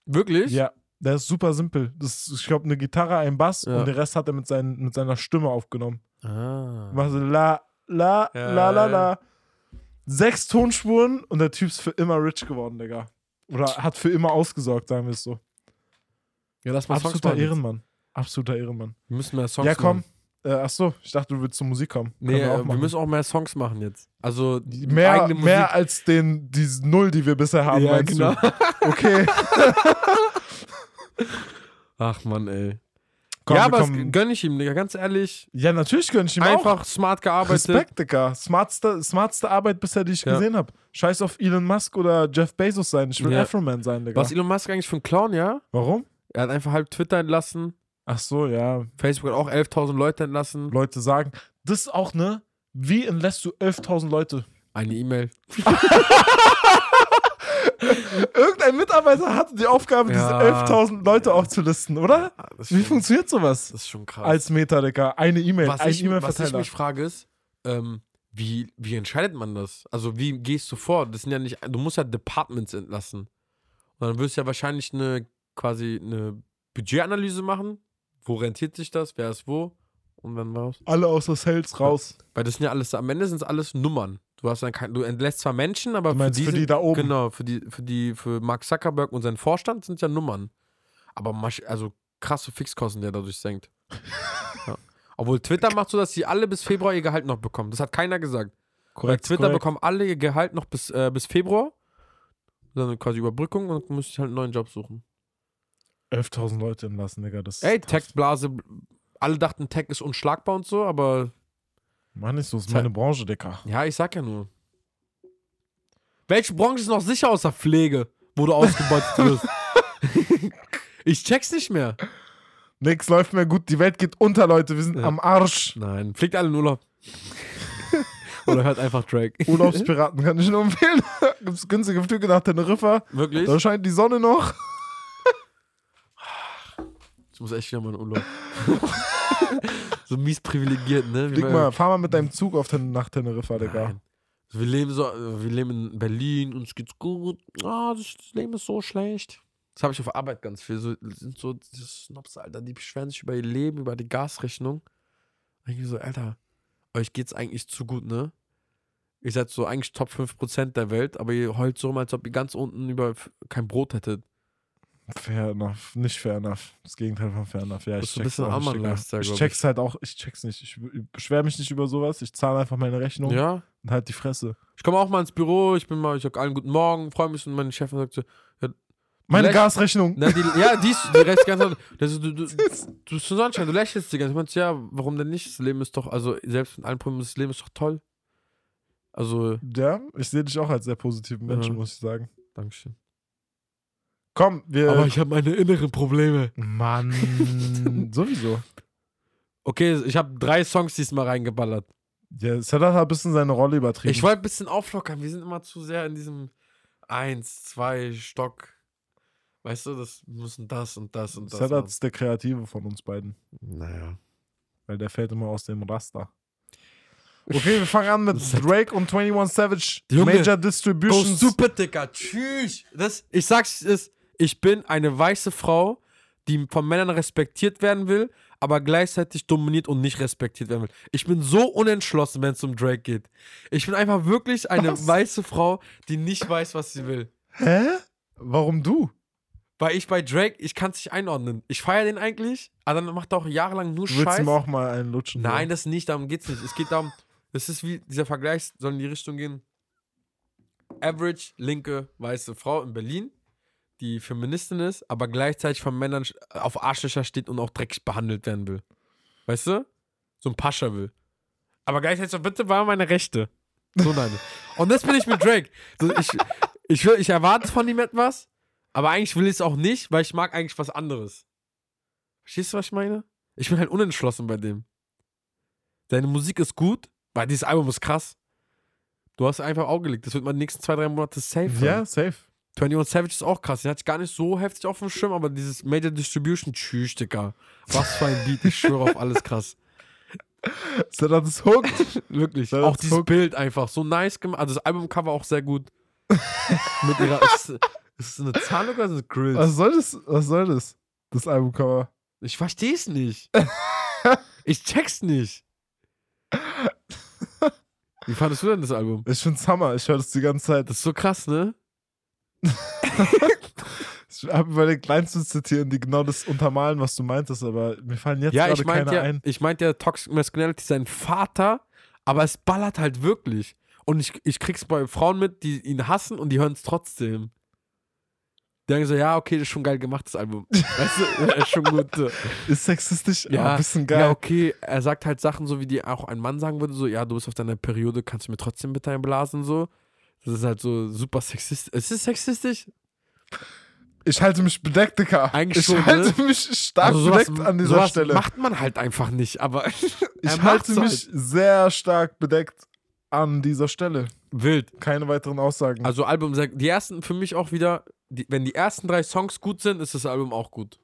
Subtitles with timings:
[0.05, 0.51] Wirklich?
[0.51, 1.93] Ja, der ist super simpel.
[1.97, 3.79] Das ist, ich glaube, eine Gitarre, ein Bass Ja.
[3.79, 6.01] und den Rest hat er mit, seinen, mit seiner Stimme aufgenommen.
[6.23, 6.91] Ah.
[6.93, 9.19] Mach so la, la, Ja, la, la, la.
[10.07, 13.07] Sechs Tonspuren und der Typ ist für immer rich geworden, Digga.
[13.53, 15.39] Oder hat für immer ausgesorgt, sagen wir es so.
[16.65, 17.47] Ja, lass mal Songs Absoluter machen jetzt.
[17.49, 17.83] Ehrenmann.
[18.15, 18.95] Absoluter Ehrenmann.
[19.09, 19.99] Wir müssen mehr Songs ja, komm.
[19.99, 20.05] machen.
[20.45, 22.13] Äh, ach so, ich dachte, du würdest zur Musik kommen.
[22.19, 22.81] Nee, Können äh, wir, machen.
[22.81, 24.09] müssen auch mehr Songs machen jetzt.
[24.21, 25.45] Also die mehr, eigene Musik.
[25.45, 28.35] mehr als den, diese Null, die wir bisher haben, ja, meinst genau.
[28.35, 28.53] du?
[28.81, 29.25] Okay.
[31.99, 32.79] Ach man, ey.
[33.45, 35.49] Komm, ja, wir aber das kommen- gönn ich ihm, Digga, ganz ehrlich.
[35.53, 36.59] ja, natürlich gönn ich ihm auch.
[36.65, 37.69] Einfach smart gearbeitet.
[37.69, 38.35] Respekt, Digga.
[38.37, 40.35] Smartste, smartste Arbeit bisher, die ich Ja.
[40.35, 40.73] gesehen habe.
[40.93, 43.11] Scheiß auf Elon Musk oder Jeff Bezos sein.
[43.11, 43.43] Ich will Ja.
[43.43, 44.21] Afroman sein, Digga.
[44.21, 45.61] Was Elon Musk eigentlich für ein Clown, ja?
[45.73, 46.05] Warum?
[46.35, 47.75] Er hat einfach halb Twitter entlassen.
[48.05, 48.85] Ach so, ja.
[48.99, 50.71] Facebook hat auch 11.000 Leute entlassen.
[50.71, 51.33] Leute sagen,
[51.65, 52.43] das ist auch, ne?
[52.73, 54.45] Wie entlässt du 11.000 Leute?
[54.75, 55.31] Eine E-Mail.
[58.35, 60.39] Irgendein Mitarbeiter hatte die Aufgabe, Ja.
[60.39, 62.33] diese 11.000 Leute aufzulisten, oder?
[62.59, 63.71] Ist Wie schon- funktioniert sowas?
[63.73, 64.25] Das ist schon krass.
[64.25, 65.11] Als Meta, Digga.
[65.17, 66.59] Eine E-Mail, was, ein ich, was ich E-Mail-Verteiler.
[66.59, 67.29] mich frage ist,
[67.65, 68.01] ähm,
[68.33, 69.85] wie, wie entscheidet man das?
[69.91, 71.07] Also wie gehst du vor?
[71.07, 73.29] Das sind ja nicht, du musst ja Departments entlassen.
[73.99, 76.43] Und dann wirst du ja wahrscheinlich eine quasi eine
[76.75, 77.79] Budgetanalyse machen.
[78.23, 79.17] Wo rentiert sich das?
[79.17, 79.73] Wer ist wo?
[80.17, 80.79] Und dann raus.
[80.85, 82.17] Alle außer Sales raus.
[82.35, 84.21] Weil das sind ja alles, am Ende sind es alles Nummern.
[84.41, 87.03] Du hast dann kein, du entlässt zwar Menschen, aber Du meinst für die da oben?
[87.03, 90.51] Genau, für die, für die, für Mark Zuckerberg und seinen Vorstand sind ja Nummern.
[91.15, 91.33] Aber
[91.67, 93.71] also krasse Fixkosten, die er dadurch senkt.
[94.67, 94.77] ja.
[95.17, 97.71] Obwohl Twitter macht so, dass sie alle bis Februar ihr Gehalt noch bekommen.
[97.71, 98.53] Das hat keiner gesagt.
[98.95, 101.73] Bei Twitter bekommen alle ihr Gehalt noch bis, äh, bis Februar.
[102.75, 105.03] Dann quasi Überbrückung und dann müsste ich halt einen neuen Job suchen.
[106.13, 107.43] 11.000 Leute entlassen, Digga.
[107.43, 107.81] Das ist Ey.
[107.81, 108.51] Tech-Blase,
[109.21, 111.31] alle dachten, Tech ist unschlagbar und so, aber
[112.15, 113.61] Mann, nicht so, ist meine Branche, Digga.
[113.65, 114.49] ja, ich sag ja nur.
[116.29, 119.47] Welche Branche ist noch sicher außer Pflege, wo du ausgebeutet wirst?
[121.05, 121.97] ich check's nicht mehr.
[122.81, 124.77] Nix läuft mehr gut, die Welt geht unter, Leute.
[124.77, 125.05] Wir sind Ja.
[125.05, 125.77] am Arsch.
[125.77, 126.81] Nein, fliegt alle in Urlaub.
[128.47, 129.35] Oder hört einfach Drake.
[129.49, 131.01] Urlaubspiraten kann ich nur empfehlen.
[131.45, 133.05] Gibt's günstige Flüge nach Teneriffa.
[133.13, 133.47] Wirklich?
[133.47, 134.53] Da scheint die Sonne noch.
[137.43, 138.23] Muss echt wieder mal in Urlaub.
[140.07, 141.35] so mies privilegiert, ne?
[141.37, 143.97] Wie bei- mal, fahr mal mit deinem Zug auf ten, nach Teneriffa, Digga.
[144.47, 145.03] Also wir leben so,
[145.43, 147.43] wir leben in Berlin, uns geht's gut.
[147.65, 149.43] Ah, das das Leben ist so schlecht.
[149.75, 150.79] Das habe ich auf Arbeit ganz viel.
[150.79, 154.83] So, sind so Snobs, Alter, die beschweren sich über ihr Leben, über die Gasrechnung.
[155.65, 156.37] Eigentlich so, Alter,
[156.95, 158.31] euch geht's eigentlich zu gut, ne?
[159.21, 162.25] Ihr seid so eigentlich Top 5% der Welt, aber ihr heult so rum, als ob
[162.25, 163.15] ihr ganz unten über
[163.49, 164.23] kein Brot hättet.
[165.19, 165.95] Fair enough.
[165.97, 166.75] Nicht fair enough.
[166.85, 167.87] Das Gegenteil von fair enough.
[167.87, 169.97] Ja, Das ich ein check's auch nicht, Ich check's halt auch.
[170.01, 170.63] Ich check's nicht.
[170.63, 170.79] Ich
[171.13, 172.23] beschwere mich nicht über sowas.
[172.23, 173.63] Ich zahle einfach meine Rechnung Ja?
[173.83, 174.57] und halt die Fresse.
[174.77, 177.29] Ich komme auch mal ins Büro, ich bin mal, ich sag allen guten Morgen, freue
[177.29, 178.23] mich und meine Chefin sagt so,
[179.27, 180.15] Meine Läch- Gasrechnung.
[180.17, 181.61] Na, die, ja, die, ist- die rechts ganz
[181.99, 182.89] du, du, du, du bist
[183.29, 184.31] so Sonnenschein, du lächelst die ganze Zeit.
[184.31, 185.47] Ich meinte, ja, warum denn nicht?
[185.47, 188.01] Das Leben ist doch, also selbst in allen Problemen, das Leben ist doch toll.
[189.13, 191.79] Also, Ja, ich sehe dich auch als sehr positiven Menschen, Ja.
[191.79, 192.31] muss ich sagen.
[192.55, 192.95] Dankeschön.
[194.35, 194.91] Komm, wir.
[194.91, 196.53] Aber ich habe meine inneren Probleme.
[196.57, 197.13] Mann.
[198.13, 198.63] sowieso.
[199.65, 201.87] Okay, ich habe drei Songs diesmal reingeballert.
[202.41, 204.11] Ja, Sedat hat ein bisschen seine Rolle übertrieben.
[204.11, 205.21] Ich wollte ein bisschen auflockern.
[205.21, 206.51] Wir sind immer zu sehr in diesem
[207.07, 208.69] Eins, zwei Stock.
[209.65, 211.61] Weißt du, das müssen das und das und das.
[211.61, 213.37] Sedat ist der Kreative von uns beiden.
[213.61, 214.17] Naja.
[214.87, 216.29] Weil der fällt immer aus dem Raster.
[217.47, 218.65] Okay, wir fangen an mit.
[218.65, 220.01] Drake und 21 Savage.
[220.11, 221.37] Junge, Major Go Distributions.
[221.39, 222.07] stupid, Digga.
[222.07, 222.85] Tschüss.
[222.95, 226.03] Das, ich sag's es, ich bin eine weiße Frau,
[226.49, 230.89] die von Männern respektiert werden will, aber gleichzeitig dominiert und nicht respektiert werden will.
[231.13, 233.29] Ich bin so unentschlossen, wenn es um Drake geht.
[233.71, 235.07] Ich bin einfach wirklich eine Was?
[235.07, 237.31] weiße Frau, die nicht weiß, was sie will.
[237.53, 237.81] Hä?
[238.37, 239.11] Warum du?
[239.79, 241.63] Weil ich bei Drake, ich kann es nicht einordnen.
[241.67, 244.39] Ich feiere den eigentlich, aber dann macht er auch jahrelang nur Du willst Scheiß.
[244.41, 245.43] ihm auch mal einen lutschen.
[245.43, 246.63] Nein, das nicht, darum geht's nicht.
[246.63, 247.13] Es geht darum,
[247.53, 249.61] das ist wie dieser Vergleich, soll in die Richtung gehen.
[251.01, 253.31] Average, linke, weiße Frau in Berlin,
[254.03, 258.67] die Feministin ist, aber gleichzeitig von Männern auf Arschlöcher steht und auch dreckig behandelt werden
[258.67, 258.83] will.
[259.47, 259.87] Weißt du?
[260.41, 261.13] So ein Pascha will.
[261.85, 263.49] Aber gleichzeitig so, bitte war meine Rechte.
[263.95, 264.31] So nein.
[264.77, 265.71] Und das bin ich mit Drake.
[266.01, 266.29] So, ich,
[266.89, 268.49] ich, will, ich erwarte von ihm etwas,
[268.93, 271.47] aber eigentlich will ich es auch nicht, weil ich mag eigentlich was anderes.
[272.43, 273.23] Verstehst du, was ich meine?
[273.55, 274.85] Ich bin halt unentschlossen bei dem.
[276.09, 278.37] Deine Musik ist gut, weil dieses Album ist krass.
[279.37, 280.27] Du hast einfach Auge gelegt.
[280.27, 281.73] Das wird man die nächsten zwei, drei Monate safe.
[281.77, 282.07] Ja, hören.
[282.07, 282.35] safe.
[282.81, 283.83] 21 Savage ist auch krass.
[283.83, 287.15] Den hatte ich gar nicht so heftig auf dem Schirm, aber dieses Major Distribution, tschüss,
[287.15, 287.55] Digga.
[287.89, 289.77] Was für ein Beat, ich schwöre auf alles krass.
[291.11, 292.23] Sedat ist hooked.
[292.29, 292.71] Wirklich.
[292.71, 293.27] Ja, auch das dieses Hook.
[293.27, 294.61] Bild einfach so nice gemacht.
[294.61, 295.89] Also das Albumcover auch sehr gut.
[296.29, 297.43] Mit ihrer.
[297.43, 297.71] Ist,
[298.17, 299.59] ist es eine Zahnlücke oder sind Grills?
[299.59, 300.19] Was soll das?
[300.27, 300.97] Was soll das?
[301.31, 302.11] Das Albumcover.
[302.41, 303.51] Ich verstehe es nicht.
[304.65, 305.65] ich check's nicht.
[308.27, 309.25] Wie fandest du denn das Album?
[309.27, 309.95] Ich find's Hammer.
[309.95, 310.89] Ich höre das die ganze Zeit.
[310.89, 311.75] Das ist so krass, ne?
[314.35, 318.17] Ich habe überlegt, Lines zu zitieren, die genau das untermalen, was du meintest, aber mir
[318.17, 319.41] fallen jetzt ja, gerade keine ja, ein.
[319.45, 321.81] ich meinte ja Toxic Masculinity, sein Vater,
[322.25, 323.77] aber es ballert halt wirklich.
[324.05, 327.51] Und ich, ich krieg's bei Frauen mit, die ihn hassen und die hören es trotzdem.
[328.89, 330.67] Die denken so, ja, okay, das ist schon geil gemacht, das Album.
[330.71, 332.33] weißt du, ist schon gut.
[332.67, 334.21] Ist sexistisch, Ja, aber ein bisschen geil.
[334.21, 337.07] Ja, okay, er sagt halt Sachen so, wie die auch ein Mann sagen würde, so,
[337.07, 339.89] ja, du bist auf deiner Periode, kannst du mir trotzdem bitte einblasen, so.
[340.45, 341.93] Das ist halt so super sexistisch.
[341.93, 342.91] Ist es sexistisch?
[344.25, 345.47] Ich halte mich bedeckt, Digga.
[345.47, 346.07] Eigentlich ich schon, ne?
[346.07, 348.35] halte mich stark Also sowas, bedeckt an dieser Stelle.
[348.35, 349.93] macht man halt einfach nicht, aber er
[350.43, 351.29] Ich halte mich halt.
[351.33, 352.87] sehr stark bedeckt
[353.31, 354.27] an dieser Stelle.
[354.53, 355.01] wild.
[355.01, 356.05] Keine weiteren Aussagen.
[356.05, 359.81] Also Album, die ersten für mich auch wieder, die, wenn die ersten drei Songs gut
[359.81, 360.99] sind, ist das Album auch gut.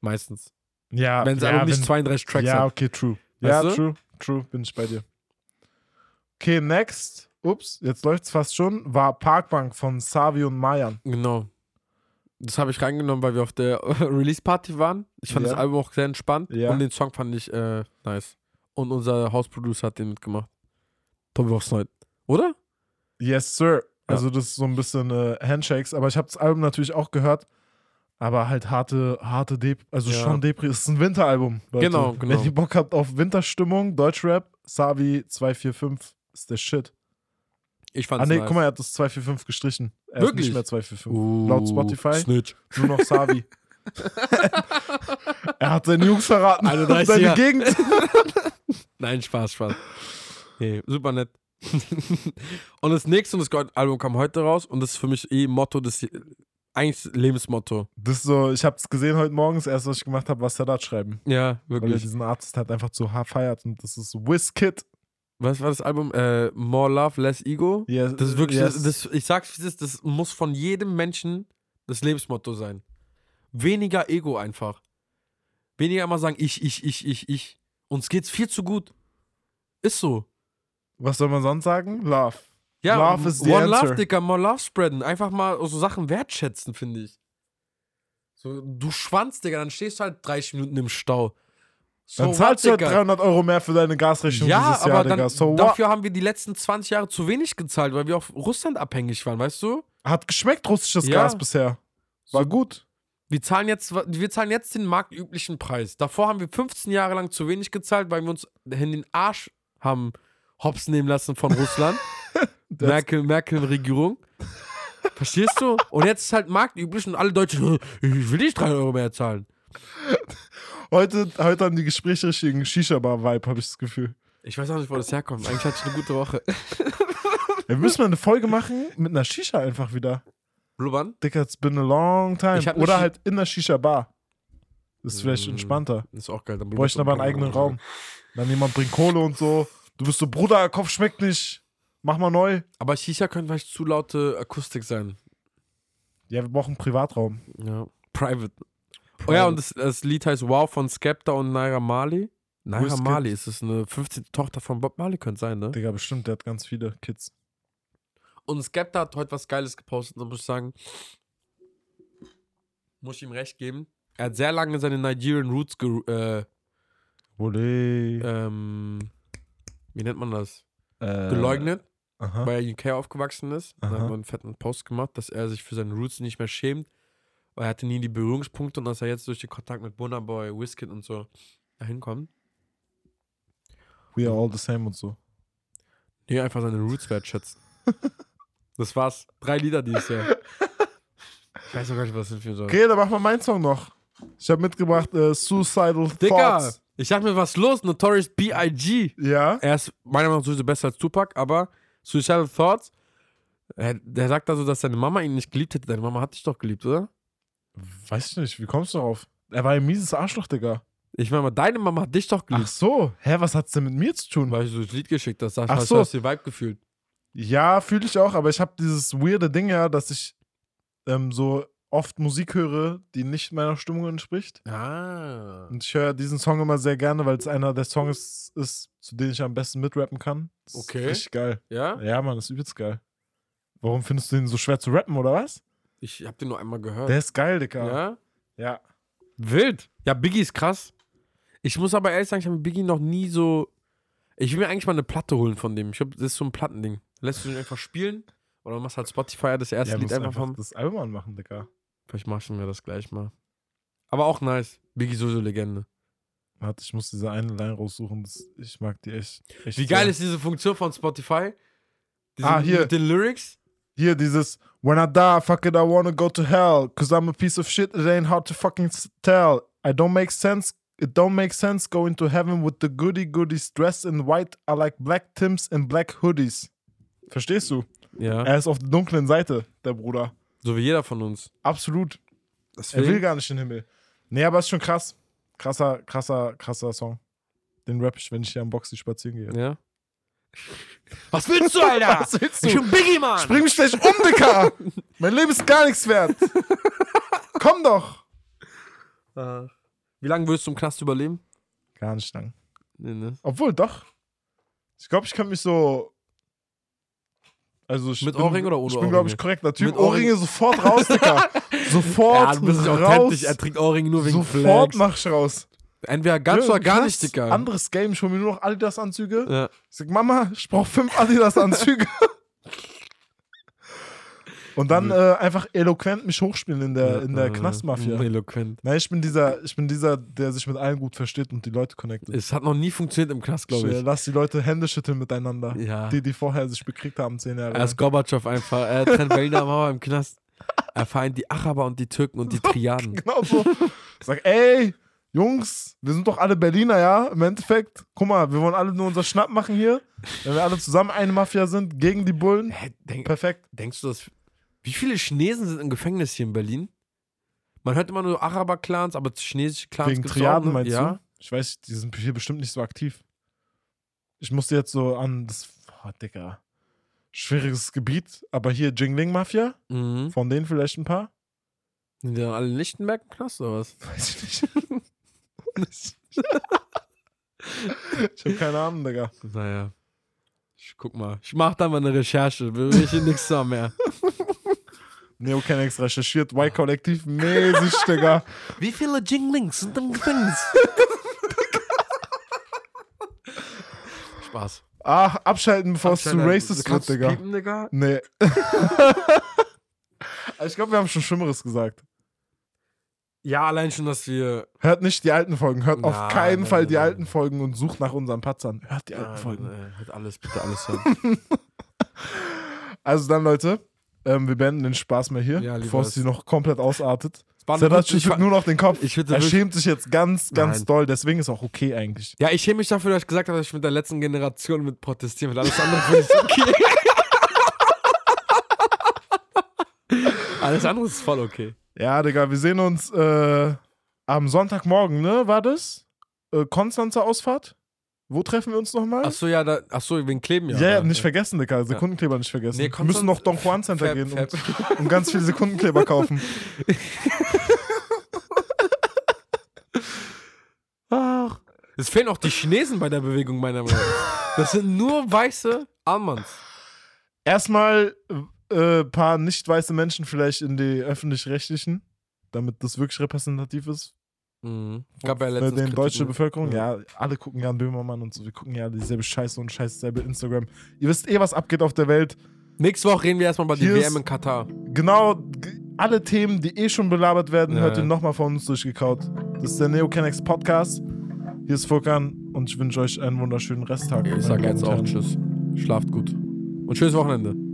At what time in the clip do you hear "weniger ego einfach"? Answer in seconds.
73.50-74.82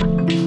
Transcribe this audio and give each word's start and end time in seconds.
you 0.00 0.43